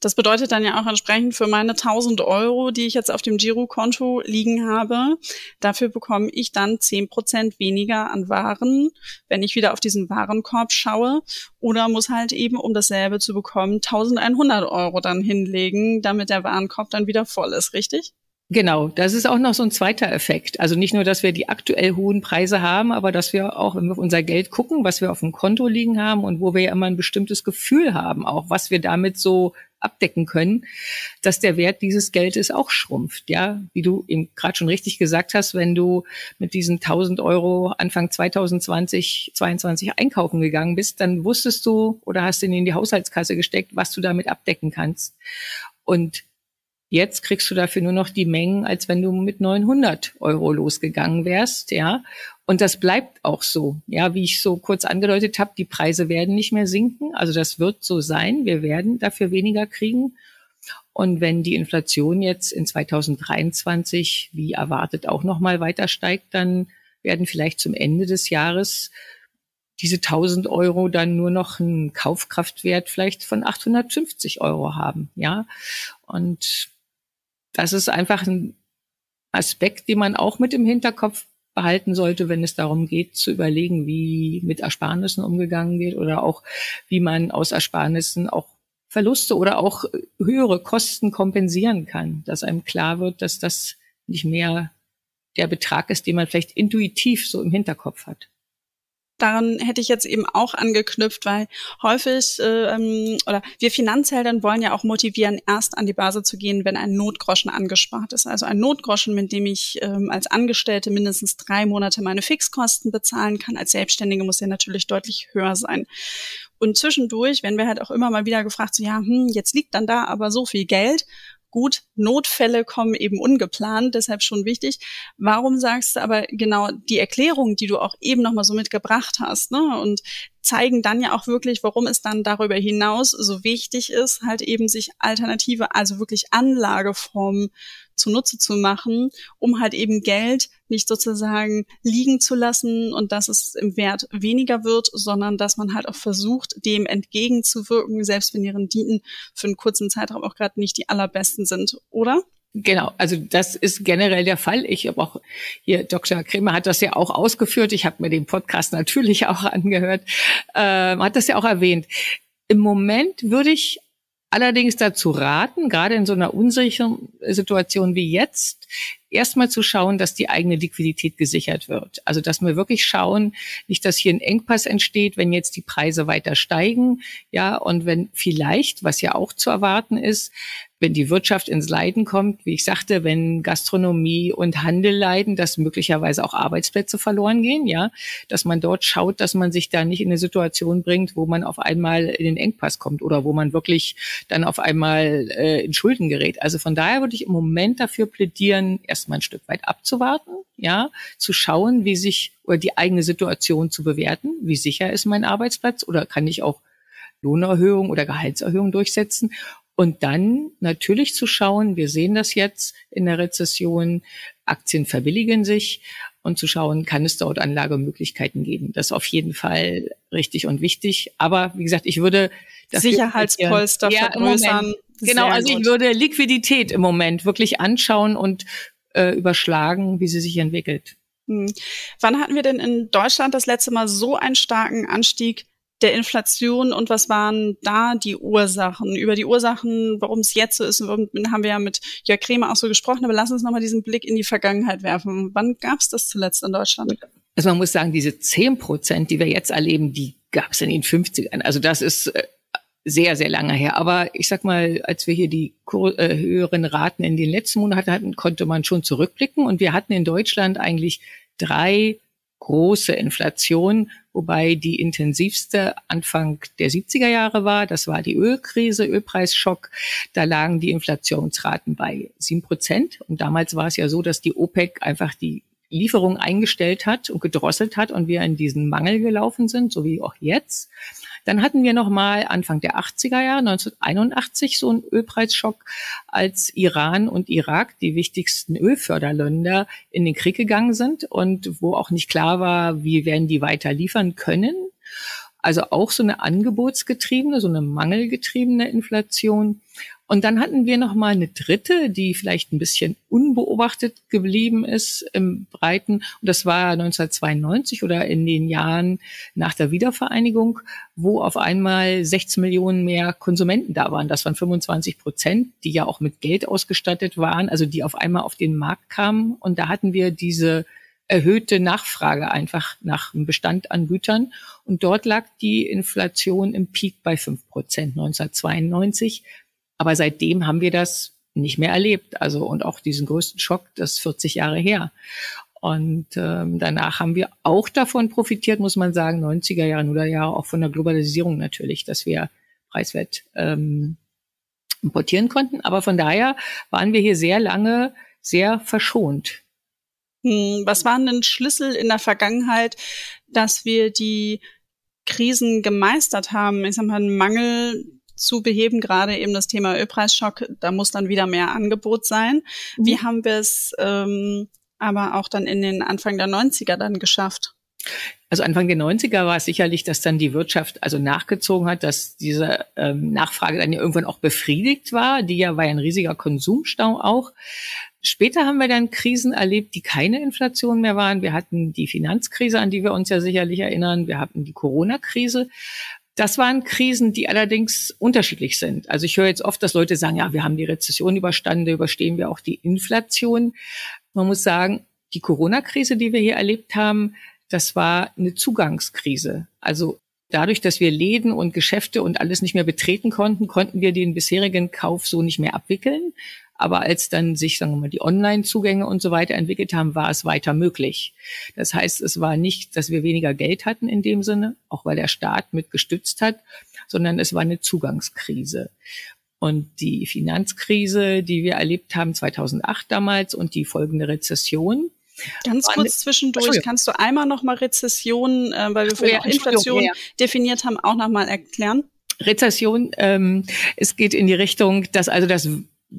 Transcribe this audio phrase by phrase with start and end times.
[0.00, 3.36] Das bedeutet dann ja auch entsprechend für meine 1000 Euro, die ich jetzt auf dem
[3.36, 5.18] Girokonto liegen habe,
[5.60, 8.90] dafür bekomme ich dann 10 Prozent weniger an Waren,
[9.28, 11.22] wenn ich wieder auf diesen Warenkorb schaue
[11.60, 16.90] oder muss halt eben, um dasselbe zu bekommen, 1100 Euro dann hinlegen, damit der Warenkorb
[16.90, 18.14] dann wieder voll ist, richtig?
[18.52, 20.60] Genau, das ist auch noch so ein zweiter Effekt.
[20.60, 23.86] Also nicht nur, dass wir die aktuell hohen Preise haben, aber dass wir auch, wenn
[23.86, 26.60] wir auf unser Geld gucken, was wir auf dem Konto liegen haben und wo wir
[26.60, 30.66] ja immer ein bestimmtes Gefühl haben, auch was wir damit so abdecken können,
[31.22, 33.30] dass der Wert dieses Geldes auch schrumpft.
[33.30, 36.04] Ja, wie du eben gerade schon richtig gesagt hast, wenn du
[36.38, 42.42] mit diesen 1000 Euro Anfang 2020, 22 einkaufen gegangen bist, dann wusstest du oder hast
[42.42, 45.16] ihn in die Haushaltskasse gesteckt, was du damit abdecken kannst.
[45.84, 46.24] Und
[46.92, 51.24] Jetzt kriegst du dafür nur noch die Mengen, als wenn du mit 900 Euro losgegangen
[51.24, 52.04] wärst, ja.
[52.44, 53.80] Und das bleibt auch so.
[53.86, 57.14] Ja, wie ich so kurz angedeutet habe, die Preise werden nicht mehr sinken.
[57.14, 58.44] Also das wird so sein.
[58.44, 60.18] Wir werden dafür weniger kriegen.
[60.92, 66.66] Und wenn die Inflation jetzt in 2023 wie erwartet auch noch mal weiter steigt, dann
[67.02, 68.90] werden vielleicht zum Ende des Jahres
[69.80, 75.46] diese 1000 Euro dann nur noch einen Kaufkraftwert vielleicht von 850 Euro haben, ja.
[76.02, 76.70] Und
[77.52, 78.54] das ist einfach ein
[79.32, 83.86] Aspekt, den man auch mit im Hinterkopf behalten sollte, wenn es darum geht, zu überlegen,
[83.86, 86.42] wie mit Ersparnissen umgegangen wird oder auch,
[86.88, 88.48] wie man aus Ersparnissen auch
[88.88, 89.84] Verluste oder auch
[90.18, 94.70] höhere Kosten kompensieren kann, dass einem klar wird, dass das nicht mehr
[95.36, 98.28] der Betrag ist, den man vielleicht intuitiv so im Hinterkopf hat
[99.22, 101.46] daran hätte ich jetzt eben auch angeknüpft, weil
[101.82, 106.36] häufig äh, ähm, oder wir Finanzhelden wollen ja auch motivieren, erst an die Börse zu
[106.36, 108.26] gehen, wenn ein Notgroschen angespart ist.
[108.26, 113.38] Also ein Notgroschen, mit dem ich ähm, als Angestellte mindestens drei Monate meine Fixkosten bezahlen
[113.38, 113.56] kann.
[113.56, 115.86] Als Selbstständige muss der natürlich deutlich höher sein.
[116.58, 119.74] Und zwischendurch, wenn wir halt auch immer mal wieder gefragt, so ja, hm, jetzt liegt
[119.74, 121.06] dann da aber so viel Geld
[121.52, 124.78] Gut, Notfälle kommen eben ungeplant, deshalb schon wichtig.
[125.18, 129.52] Warum sagst du aber genau die Erklärung, die du auch eben nochmal so mitgebracht hast,
[129.52, 129.78] ne?
[129.78, 130.00] Und
[130.40, 134.66] zeigen dann ja auch wirklich, warum es dann darüber hinaus so wichtig ist, halt eben
[134.66, 137.50] sich alternative, also wirklich Anlageformen
[137.96, 143.54] zunutze zu machen, um halt eben Geld nicht sozusagen liegen zu lassen und dass es
[143.54, 148.50] im Wert weniger wird, sondern dass man halt auch versucht, dem entgegenzuwirken, selbst wenn die
[148.50, 149.02] Renditen
[149.34, 152.22] für einen kurzen Zeitraum auch gerade nicht die allerbesten sind, oder?
[152.54, 154.66] Genau, also das ist generell der Fall.
[154.66, 155.20] Ich habe auch
[155.62, 156.22] hier, Dr.
[156.22, 157.72] Kremer hat das ja auch ausgeführt.
[157.72, 160.02] Ich habe mir den Podcast natürlich auch angehört,
[160.54, 161.86] äh, hat das ja auch erwähnt.
[162.48, 163.78] Im Moment würde ich
[164.32, 168.66] allerdings dazu raten, gerade in so einer unsicheren Situation wie jetzt,
[169.10, 172.00] erstmal zu schauen, dass die eigene Liquidität gesichert wird.
[172.06, 173.34] Also dass wir wirklich schauen,
[173.68, 178.08] nicht, dass hier ein Engpass entsteht, wenn jetzt die Preise weiter steigen, ja, und wenn
[178.14, 180.32] vielleicht, was ja auch zu erwarten ist,
[180.82, 185.56] wenn die Wirtschaft ins Leiden kommt, wie ich sagte, wenn Gastronomie und Handel leiden, dass
[185.56, 187.92] möglicherweise auch Arbeitsplätze verloren gehen, ja,
[188.26, 191.44] dass man dort schaut, dass man sich da nicht in eine Situation bringt, wo man
[191.44, 193.94] auf einmal in den Engpass kommt oder wo man wirklich
[194.26, 196.42] dann auf einmal äh, in Schulden gerät.
[196.42, 200.90] Also von daher würde ich im Moment dafür plädieren, erstmal ein Stück weit abzuwarten, ja,
[201.16, 205.84] zu schauen, wie sich oder die eigene Situation zu bewerten, wie sicher ist mein Arbeitsplatz?
[205.86, 206.60] Oder kann ich auch
[207.22, 209.30] Lohnerhöhung oder Gehaltserhöhung durchsetzen
[209.74, 214.02] und dann natürlich zu schauen, wir sehen das jetzt in der Rezession,
[214.44, 215.82] Aktien verbilligen sich
[216.22, 218.72] und zu schauen, kann es dort Anlagemöglichkeiten geben.
[218.72, 221.12] Das ist auf jeden Fall richtig und wichtig.
[221.18, 222.30] Aber wie gesagt, ich würde
[222.70, 224.74] das Sicherheitspolster ja, vergrößern.
[225.00, 228.44] Genau, also ich würde Liquidität im Moment wirklich anschauen und
[228.94, 230.96] äh, überschlagen, wie sie sich entwickelt.
[231.26, 231.52] Hm.
[232.00, 235.46] Wann hatten wir denn in Deutschland das letzte Mal so einen starken Anstieg
[235.82, 238.96] der Inflation und was waren da die Ursachen?
[238.96, 241.10] Über die Ursachen, warum es jetzt so ist, haben
[241.42, 244.16] wir ja mit Jörg Kremer auch so gesprochen, aber lass uns nochmal diesen Blick in
[244.16, 245.30] die Vergangenheit werfen.
[245.34, 246.98] Wann gab es das zuletzt in Deutschland?
[247.36, 250.70] Also man muss sagen, diese 10 Prozent, die wir jetzt erleben, die gab es in
[250.70, 251.40] den 50ern.
[251.40, 252.24] Also das ist äh,
[252.84, 253.76] sehr, sehr lange her.
[253.76, 257.90] Aber ich sag mal, als wir hier die äh, höheren Raten in den letzten Monaten
[257.90, 259.46] hatten, konnte man schon zurückblicken.
[259.46, 261.00] Und wir hatten in Deutschland eigentlich
[261.38, 261.98] drei
[262.40, 267.66] große Inflation, wobei die intensivste Anfang der 70er Jahre war.
[267.66, 269.70] Das war die Ölkrise, Ölpreisschock.
[270.12, 273.00] Da lagen die Inflationsraten bei sieben Prozent.
[273.08, 277.20] Und damals war es ja so, dass die OPEC einfach die Lieferung eingestellt hat und
[277.20, 280.68] gedrosselt hat und wir in diesen Mangel gelaufen sind, so wie auch jetzt.
[281.24, 285.64] Dann hatten wir noch mal Anfang der 80er Jahre, 1981, so einen Ölpreisschock,
[286.06, 291.90] als Iran und Irak, die wichtigsten Ölförderländer, in den Krieg gegangen sind und wo auch
[291.90, 294.54] nicht klar war, wie werden die weiter liefern können.
[295.38, 299.60] Also auch so eine angebotsgetriebene, so eine mangelgetriebene Inflation.
[300.12, 305.06] Und dann hatten wir noch mal eine dritte, die vielleicht ein bisschen unbeobachtet geblieben ist
[305.14, 305.94] im Breiten.
[306.20, 308.98] Und das war 1992 oder in den Jahren
[309.34, 310.60] nach der Wiedervereinigung,
[310.96, 314.06] wo auf einmal 16 Millionen mehr Konsumenten da waren.
[314.06, 318.24] Das waren 25 Prozent, die ja auch mit Geld ausgestattet waren, also die auf einmal
[318.24, 319.36] auf den Markt kamen.
[319.40, 320.66] Und da hatten wir diese
[321.08, 324.34] erhöhte Nachfrage einfach nach dem Bestand an Gütern.
[324.64, 329.22] Und dort lag die Inflation im Peak bei fünf Prozent 1992.
[329.82, 332.22] Aber seitdem haben wir das nicht mehr erlebt.
[332.22, 334.92] Also und auch diesen größten Schock, das ist 40 Jahre her.
[335.60, 340.36] Und ähm, danach haben wir auch davon profitiert, muss man sagen, 90er Jahre, oder Jahre
[340.36, 342.30] auch von der Globalisierung natürlich, dass wir
[342.70, 343.96] preiswert ähm,
[344.82, 345.60] importieren konnten.
[345.62, 346.36] Aber von daher
[346.70, 349.42] waren wir hier sehr lange sehr verschont.
[350.22, 352.76] Hm, was waren denn Schlüssel in der Vergangenheit,
[353.26, 354.42] dass wir die
[355.06, 356.64] Krisen gemeistert haben?
[356.64, 361.26] Ich sag mal, Mangel zu beheben, gerade eben das Thema Ölpreisschock, da muss dann wieder
[361.26, 362.42] mehr Angebot sein.
[362.76, 362.86] Mhm.
[362.86, 367.54] Wie haben wir es ähm, aber auch dann in den Anfang der 90er dann geschafft?
[368.30, 372.16] Also Anfang der 90er war es sicherlich, dass dann die Wirtschaft also nachgezogen hat, dass
[372.16, 375.22] diese ähm, Nachfrage dann ja irgendwann auch befriedigt war.
[375.22, 377.32] Die ja war ja ein riesiger Konsumstau auch.
[378.00, 381.22] Später haben wir dann Krisen erlebt, die keine Inflation mehr waren.
[381.22, 384.06] Wir hatten die Finanzkrise, an die wir uns ja sicherlich erinnern.
[384.06, 385.48] Wir hatten die Corona-Krise.
[386.14, 388.90] Das waren Krisen, die allerdings unterschiedlich sind.
[388.90, 392.18] Also ich höre jetzt oft, dass Leute sagen, ja, wir haben die Rezession überstanden, überstehen
[392.18, 393.54] wir auch die Inflation.
[394.12, 397.14] Man muss sagen, die Corona-Krise, die wir hier erlebt haben,
[397.48, 399.46] das war eine Zugangskrise.
[399.60, 403.92] Also dadurch, dass wir Läden und Geschäfte und alles nicht mehr betreten konnten, konnten wir
[403.92, 406.12] den bisherigen Kauf so nicht mehr abwickeln.
[406.62, 410.10] Aber als dann sich, sagen wir mal, die Online-Zugänge und so weiter entwickelt haben, war
[410.10, 411.12] es weiter möglich.
[411.56, 414.96] Das heißt, es war nicht, dass wir weniger Geld hatten in dem Sinne, auch weil
[414.96, 416.38] der Staat mit gestützt hat,
[416.86, 418.70] sondern es war eine Zugangskrise.
[419.38, 424.90] Und die Finanzkrise, die wir erlebt haben 2008 damals und die folgende Rezession,
[425.44, 429.92] Ganz kurz zwischendurch, kannst du einmal nochmal Rezession, äh, weil wir vorhin ja, Inflation ja.
[430.18, 431.84] definiert haben, auch nochmal erklären?
[432.20, 433.44] Rezession, ähm,
[433.76, 435.48] es geht in die Richtung, dass also das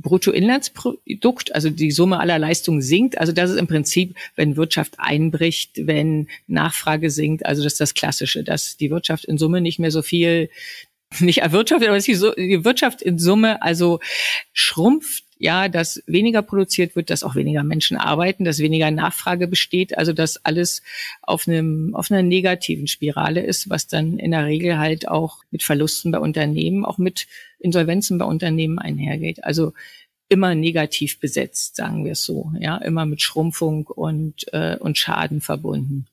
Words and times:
Bruttoinlandsprodukt, 0.02 1.54
also 1.54 1.70
die 1.70 1.92
Summe 1.92 2.20
aller 2.20 2.40
Leistungen 2.40 2.82
sinkt. 2.82 3.18
Also 3.18 3.32
das 3.32 3.52
ist 3.52 3.58
im 3.58 3.68
Prinzip, 3.68 4.16
wenn 4.36 4.56
Wirtschaft 4.56 4.96
einbricht, 4.98 5.88
wenn 5.88 6.28
Nachfrage 6.48 7.10
sinkt. 7.10 7.46
Also 7.46 7.64
das 7.64 7.74
ist 7.74 7.82
das 7.82 7.94
Klassische, 7.94 8.44
dass 8.44 8.78
die 8.78 8.92
Wirtschaft 8.92 9.26
in 9.26 9.38
Summe 9.38 9.62
nicht 9.62 9.80
mehr 9.80 9.92
so 9.92 10.02
viel 10.02 10.50
nicht 11.20 11.40
erwirtschaftet, 11.40 11.90
aber 11.90 12.00
die 12.00 12.66
Wirtschaft 12.66 13.02
in 13.02 13.20
Summe 13.20 13.62
also 13.62 14.00
schrumpft, 14.52 15.24
ja, 15.38 15.68
dass 15.68 16.02
weniger 16.08 16.42
produziert 16.42 16.96
wird, 16.96 17.10
dass 17.10 17.24
auch 17.24 17.36
weniger 17.36 17.64
Menschen 17.64 17.98
arbeiten, 17.98 18.46
dass 18.46 18.60
weniger 18.60 18.92
Nachfrage 18.92 19.48
besteht, 19.48 19.98
also 19.98 20.14
dass 20.14 20.46
alles 20.46 20.84
auf 21.22 21.48
einem 21.48 21.94
auf 21.96 22.10
einer 22.10 22.24
negativen 22.24 22.88
Spirale 22.88 23.42
ist, 23.42 23.70
was 23.70 23.88
dann 23.88 24.20
in 24.20 24.32
der 24.32 24.46
Regel 24.46 24.78
halt 24.78 25.08
auch 25.08 25.40
mit 25.52 25.62
Verlusten 25.62 26.12
bei 26.12 26.20
Unternehmen, 26.20 26.86
auch 26.86 26.98
mit 26.98 27.28
Insolvenzen 27.64 28.18
bei 28.18 28.26
Unternehmen 28.26 28.78
einhergeht. 28.78 29.44
Also 29.44 29.74
immer 30.30 30.56
negativ 30.56 31.20
besetzt, 31.20 31.76
sagen 31.76 32.06
wir 32.06 32.14
es 32.14 32.24
so, 32.24 32.52
ja, 32.60 32.78
immer 32.78 33.06
mit 33.06 33.22
Schrumpfung 33.22 33.88
und 33.88 34.46
äh, 34.54 34.78
und 34.78 34.98
Schaden 34.98 35.42
verbunden. 35.42 36.08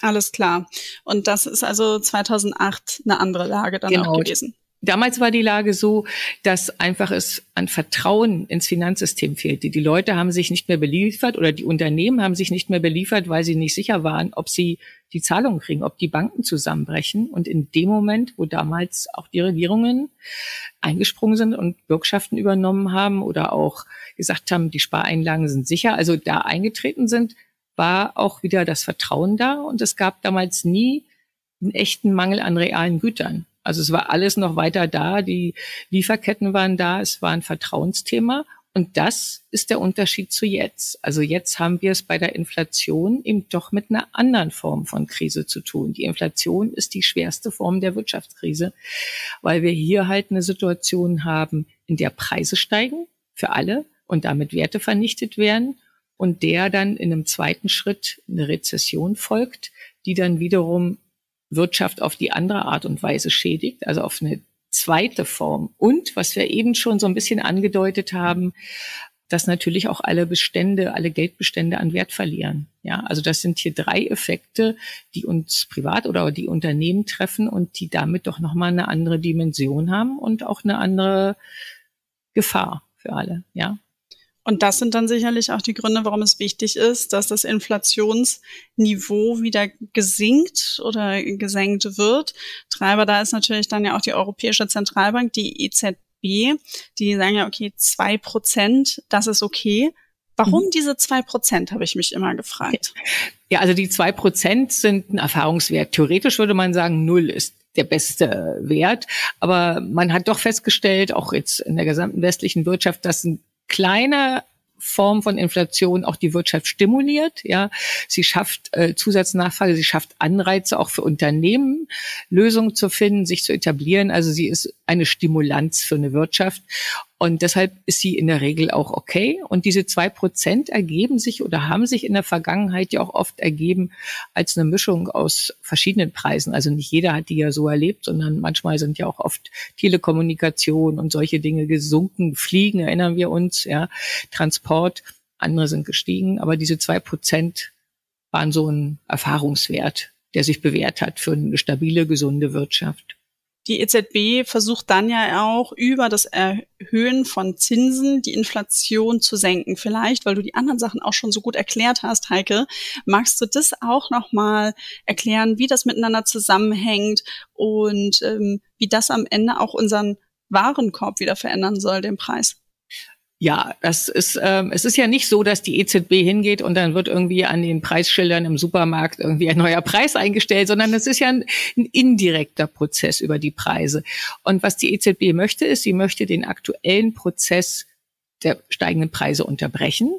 Alles 0.00 0.32
klar. 0.32 0.68
Und 1.04 1.26
das 1.26 1.46
ist 1.46 1.64
also 1.64 1.98
2008 1.98 3.02
eine 3.04 3.20
andere 3.20 3.46
Lage 3.46 3.78
dann 3.78 3.90
genau. 3.90 4.12
auch 4.12 4.20
gewesen. 4.20 4.54
Damals 4.84 5.18
war 5.20 5.30
die 5.30 5.42
Lage 5.42 5.72
so, 5.72 6.04
dass 6.42 6.78
einfach 6.78 7.10
es 7.10 7.42
an 7.54 7.68
Vertrauen 7.68 8.46
ins 8.46 8.66
Finanzsystem 8.66 9.36
fehlte. 9.36 9.70
Die 9.70 9.80
Leute 9.80 10.16
haben 10.16 10.32
sich 10.32 10.50
nicht 10.50 10.68
mehr 10.68 10.76
beliefert 10.76 11.38
oder 11.38 11.52
die 11.52 11.64
Unternehmen 11.64 12.22
haben 12.22 12.34
sich 12.34 12.50
nicht 12.50 12.70
mehr 12.70 12.80
beliefert, 12.80 13.28
weil 13.28 13.44
sie 13.44 13.56
nicht 13.56 13.74
sicher 13.74 14.04
waren, 14.04 14.32
ob 14.34 14.48
sie 14.48 14.78
die 15.12 15.22
Zahlungen 15.22 15.60
kriegen, 15.60 15.82
ob 15.82 15.96
die 15.96 16.08
Banken 16.08 16.42
zusammenbrechen. 16.42 17.30
Und 17.30 17.48
in 17.48 17.70
dem 17.70 17.88
Moment, 17.88 18.34
wo 18.36 18.44
damals 18.44 19.06
auch 19.14 19.28
die 19.28 19.40
Regierungen 19.40 20.10
eingesprungen 20.80 21.36
sind 21.36 21.54
und 21.54 21.86
Bürgschaften 21.86 22.36
übernommen 22.36 22.92
haben 22.92 23.22
oder 23.22 23.52
auch 23.52 23.84
gesagt 24.16 24.50
haben, 24.50 24.70
die 24.70 24.80
Spareinlagen 24.80 25.48
sind 25.48 25.66
sicher, 25.66 25.94
also 25.94 26.16
da 26.16 26.38
eingetreten 26.38 27.08
sind, 27.08 27.36
war 27.76 28.16
auch 28.16 28.42
wieder 28.42 28.64
das 28.64 28.84
Vertrauen 28.84 29.36
da. 29.36 29.54
Und 29.54 29.80
es 29.80 29.96
gab 29.96 30.20
damals 30.22 30.64
nie 30.64 31.04
einen 31.62 31.72
echten 31.72 32.12
Mangel 32.12 32.40
an 32.40 32.56
realen 32.56 33.00
Gütern. 33.00 33.46
Also 33.64 33.80
es 33.80 33.90
war 33.90 34.10
alles 34.10 34.36
noch 34.36 34.56
weiter 34.56 34.86
da, 34.86 35.22
die 35.22 35.54
Lieferketten 35.90 36.52
waren 36.52 36.76
da, 36.76 37.00
es 37.00 37.20
war 37.22 37.30
ein 37.30 37.42
Vertrauensthema. 37.42 38.44
Und 38.76 38.96
das 38.96 39.44
ist 39.52 39.70
der 39.70 39.80
Unterschied 39.80 40.32
zu 40.32 40.46
jetzt. 40.46 40.98
Also 41.02 41.22
jetzt 41.22 41.60
haben 41.60 41.80
wir 41.80 41.92
es 41.92 42.02
bei 42.02 42.18
der 42.18 42.34
Inflation 42.34 43.22
eben 43.22 43.48
doch 43.48 43.70
mit 43.70 43.88
einer 43.88 44.08
anderen 44.12 44.50
Form 44.50 44.84
von 44.84 45.06
Krise 45.06 45.46
zu 45.46 45.60
tun. 45.60 45.92
Die 45.92 46.02
Inflation 46.02 46.72
ist 46.72 46.94
die 46.94 47.04
schwerste 47.04 47.52
Form 47.52 47.80
der 47.80 47.94
Wirtschaftskrise, 47.94 48.72
weil 49.42 49.62
wir 49.62 49.70
hier 49.70 50.08
halt 50.08 50.32
eine 50.32 50.42
Situation 50.42 51.24
haben, 51.24 51.68
in 51.86 51.96
der 51.96 52.10
Preise 52.10 52.56
steigen 52.56 53.06
für 53.32 53.50
alle 53.50 53.84
und 54.06 54.24
damit 54.24 54.52
Werte 54.52 54.80
vernichtet 54.80 55.38
werden 55.38 55.78
und 56.16 56.42
der 56.42 56.68
dann 56.68 56.96
in 56.96 57.12
einem 57.12 57.26
zweiten 57.26 57.68
Schritt 57.68 58.22
eine 58.28 58.48
Rezession 58.48 59.14
folgt, 59.14 59.70
die 60.04 60.14
dann 60.14 60.40
wiederum 60.40 60.98
Wirtschaft 61.56 62.02
auf 62.02 62.16
die 62.16 62.32
andere 62.32 62.64
Art 62.64 62.84
und 62.84 63.02
Weise 63.02 63.30
schädigt, 63.30 63.86
also 63.86 64.02
auf 64.02 64.20
eine 64.20 64.40
zweite 64.70 65.24
Form. 65.24 65.74
Und 65.78 66.16
was 66.16 66.36
wir 66.36 66.50
eben 66.50 66.74
schon 66.74 66.98
so 66.98 67.06
ein 67.06 67.14
bisschen 67.14 67.40
angedeutet 67.40 68.12
haben, 68.12 68.52
dass 69.28 69.46
natürlich 69.46 69.88
auch 69.88 70.00
alle 70.00 70.26
Bestände, 70.26 70.94
alle 70.94 71.10
Geldbestände 71.10 71.78
an 71.78 71.92
Wert 71.92 72.12
verlieren. 72.12 72.68
Ja, 72.82 73.00
also 73.00 73.22
das 73.22 73.40
sind 73.40 73.58
hier 73.58 73.72
drei 73.72 74.06
Effekte, 74.06 74.76
die 75.14 75.24
uns 75.24 75.66
privat 75.70 76.06
oder 76.06 76.30
die 76.30 76.46
Unternehmen 76.46 77.06
treffen 77.06 77.48
und 77.48 77.80
die 77.80 77.88
damit 77.88 78.26
doch 78.26 78.38
nochmal 78.38 78.70
eine 78.70 78.88
andere 78.88 79.18
Dimension 79.18 79.90
haben 79.90 80.18
und 80.18 80.44
auch 80.44 80.62
eine 80.62 80.78
andere 80.78 81.36
Gefahr 82.34 82.82
für 82.96 83.12
alle. 83.12 83.44
Ja. 83.54 83.78
Und 84.44 84.62
das 84.62 84.78
sind 84.78 84.94
dann 84.94 85.08
sicherlich 85.08 85.50
auch 85.50 85.62
die 85.62 85.74
Gründe, 85.74 86.04
warum 86.04 86.20
es 86.22 86.38
wichtig 86.38 86.76
ist, 86.76 87.14
dass 87.14 87.26
das 87.26 87.44
Inflationsniveau 87.44 89.40
wieder 89.40 89.68
gesinkt 89.94 90.80
oder 90.84 91.22
gesenkt 91.22 91.96
wird. 91.96 92.34
Treiber 92.68 93.06
da 93.06 93.22
ist 93.22 93.32
natürlich 93.32 93.68
dann 93.68 93.84
ja 93.84 93.96
auch 93.96 94.02
die 94.02 94.12
Europäische 94.12 94.68
Zentralbank, 94.68 95.32
die 95.32 95.64
EZB, 95.64 96.60
die 96.98 97.16
sagen 97.16 97.36
ja, 97.36 97.46
okay, 97.46 97.72
zwei 97.76 98.18
Prozent, 98.18 99.02
das 99.08 99.26
ist 99.26 99.42
okay. 99.42 99.92
Warum 100.36 100.64
mhm. 100.64 100.70
diese 100.70 100.96
zwei 100.96 101.22
Prozent, 101.22 101.72
habe 101.72 101.84
ich 101.84 101.94
mich 101.96 102.12
immer 102.12 102.34
gefragt. 102.34 102.94
Ja, 103.50 103.60
also 103.60 103.74
die 103.74 103.90
zwei 103.90 104.10
Prozent 104.10 104.72
sind 104.72 105.12
ein 105.12 105.18
Erfahrungswert. 105.18 105.92
Theoretisch 105.92 106.38
würde 106.38 106.54
man 106.54 106.74
sagen, 106.74 107.04
null 107.04 107.30
ist 107.30 107.54
der 107.76 107.84
beste 107.84 108.58
Wert. 108.62 109.06
Aber 109.38 109.80
man 109.80 110.12
hat 110.12 110.26
doch 110.26 110.38
festgestellt, 110.38 111.12
auch 111.12 111.32
jetzt 111.32 111.60
in 111.60 111.76
der 111.76 111.84
gesamten 111.84 112.22
westlichen 112.22 112.66
Wirtschaft, 112.66 113.04
dass 113.04 113.22
ein 113.22 113.44
kleine 113.68 114.42
Form 114.84 115.22
von 115.22 115.38
Inflation 115.38 116.04
auch 116.04 116.16
die 116.16 116.34
Wirtschaft 116.34 116.66
stimuliert. 116.66 117.40
Ja, 117.42 117.70
sie 118.06 118.22
schafft 118.22 118.68
äh, 118.72 118.94
Zusatznachfrage, 118.94 119.74
sie 119.74 119.84
schafft 119.84 120.14
Anreize 120.18 120.78
auch 120.78 120.90
für 120.90 121.02
Unternehmen, 121.02 121.88
Lösungen 122.28 122.74
zu 122.74 122.90
finden, 122.90 123.24
sich 123.24 123.42
zu 123.44 123.52
etablieren. 123.54 124.10
Also 124.10 124.30
sie 124.30 124.46
ist 124.46 124.74
eine 124.86 125.06
Stimulanz 125.06 125.82
für 125.82 125.94
eine 125.94 126.12
Wirtschaft. 126.12 126.62
Und 127.16 127.42
deshalb 127.42 127.72
ist 127.86 128.00
sie 128.00 128.16
in 128.18 128.26
der 128.26 128.40
Regel 128.40 128.70
auch 128.70 128.90
okay. 128.90 129.40
Und 129.48 129.64
diese 129.64 129.86
zwei 129.86 130.08
Prozent 130.08 130.68
ergeben 130.68 131.18
sich 131.18 131.42
oder 131.42 131.68
haben 131.68 131.86
sich 131.86 132.04
in 132.04 132.12
der 132.12 132.24
Vergangenheit 132.24 132.92
ja 132.92 133.00
auch 133.00 133.14
oft 133.14 133.38
ergeben 133.38 133.92
als 134.34 134.58
eine 134.58 134.68
Mischung 134.68 135.08
aus 135.08 135.54
verschiedenen 135.62 136.10
Preisen. 136.10 136.54
Also 136.54 136.70
nicht 136.70 136.90
jeder 136.90 137.12
hat 137.12 137.28
die 137.28 137.36
ja 137.36 137.52
so 137.52 137.68
erlebt, 137.68 138.04
sondern 138.04 138.40
manchmal 138.40 138.78
sind 138.78 138.98
ja 138.98 139.06
auch 139.06 139.20
oft 139.20 139.50
Telekommunikation 139.76 140.98
und 140.98 141.12
solche 141.12 141.38
Dinge 141.40 141.66
gesunken. 141.66 142.34
Fliegen 142.34 142.80
erinnern 142.80 143.16
wir 143.16 143.30
uns, 143.30 143.64
ja, 143.64 143.88
Transport. 144.30 145.02
Andere 145.38 145.68
sind 145.68 145.86
gestiegen. 145.86 146.40
Aber 146.40 146.56
diese 146.56 146.78
zwei 146.78 147.00
Prozent 147.00 147.72
waren 148.32 148.50
so 148.50 148.70
ein 148.70 148.98
Erfahrungswert, 149.08 150.10
der 150.34 150.42
sich 150.42 150.60
bewährt 150.60 151.00
hat 151.00 151.20
für 151.20 151.32
eine 151.32 151.58
stabile, 151.58 152.06
gesunde 152.06 152.52
Wirtschaft. 152.52 153.16
Die 153.66 153.80
EZB 153.80 154.46
versucht 154.46 154.90
dann 154.90 155.08
ja 155.08 155.42
auch 155.46 155.72
über 155.72 156.10
das 156.10 156.26
Erhöhen 156.26 157.24
von 157.24 157.56
Zinsen 157.56 158.20
die 158.20 158.34
Inflation 158.34 159.22
zu 159.22 159.36
senken. 159.36 159.76
Vielleicht, 159.76 160.26
weil 160.26 160.34
du 160.34 160.42
die 160.42 160.54
anderen 160.54 160.78
Sachen 160.78 161.00
auch 161.00 161.14
schon 161.14 161.32
so 161.32 161.40
gut 161.40 161.56
erklärt 161.56 162.02
hast, 162.02 162.28
Heike, 162.28 162.66
magst 163.06 163.40
du 163.40 163.46
das 163.46 163.72
auch 163.80 164.10
nochmal 164.10 164.74
erklären, 165.06 165.56
wie 165.58 165.66
das 165.66 165.86
miteinander 165.86 166.24
zusammenhängt 166.26 167.24
und 167.54 168.20
ähm, 168.22 168.60
wie 168.76 168.88
das 168.88 169.10
am 169.10 169.26
Ende 169.30 169.58
auch 169.58 169.72
unseren 169.72 170.18
Warenkorb 170.50 171.20
wieder 171.20 171.36
verändern 171.36 171.80
soll, 171.80 172.02
den 172.02 172.18
Preis? 172.18 172.63
Ja, 173.40 173.74
das 173.82 174.08
ist, 174.08 174.38
ähm, 174.40 174.70
es 174.72 174.84
ist 174.84 174.96
ja 174.96 175.06
nicht 175.06 175.28
so, 175.28 175.42
dass 175.42 175.60
die 175.60 175.80
EZB 175.80 176.12
hingeht 176.22 176.62
und 176.62 176.74
dann 176.74 176.94
wird 176.94 177.08
irgendwie 177.08 177.44
an 177.44 177.62
den 177.62 177.82
Preisschildern 177.82 178.44
im 178.44 178.56
Supermarkt 178.56 179.18
irgendwie 179.18 179.50
ein 179.50 179.58
neuer 179.58 179.82
Preis 179.82 180.16
eingestellt, 180.16 180.68
sondern 180.68 180.94
es 180.94 181.06
ist 181.06 181.18
ja 181.18 181.28
ein, 181.28 181.44
ein 181.76 181.86
indirekter 181.86 182.66
Prozess 182.66 183.20
über 183.20 183.38
die 183.38 183.50
Preise. 183.50 184.02
Und 184.44 184.62
was 184.62 184.76
die 184.76 184.94
EZB 184.94 185.34
möchte, 185.34 185.66
ist, 185.66 185.82
sie 185.82 185.92
möchte 185.92 186.26
den 186.26 186.44
aktuellen 186.44 187.12
Prozess 187.12 187.86
der 188.44 188.62
steigenden 188.68 189.10
Preise 189.10 189.44
unterbrechen. 189.44 190.14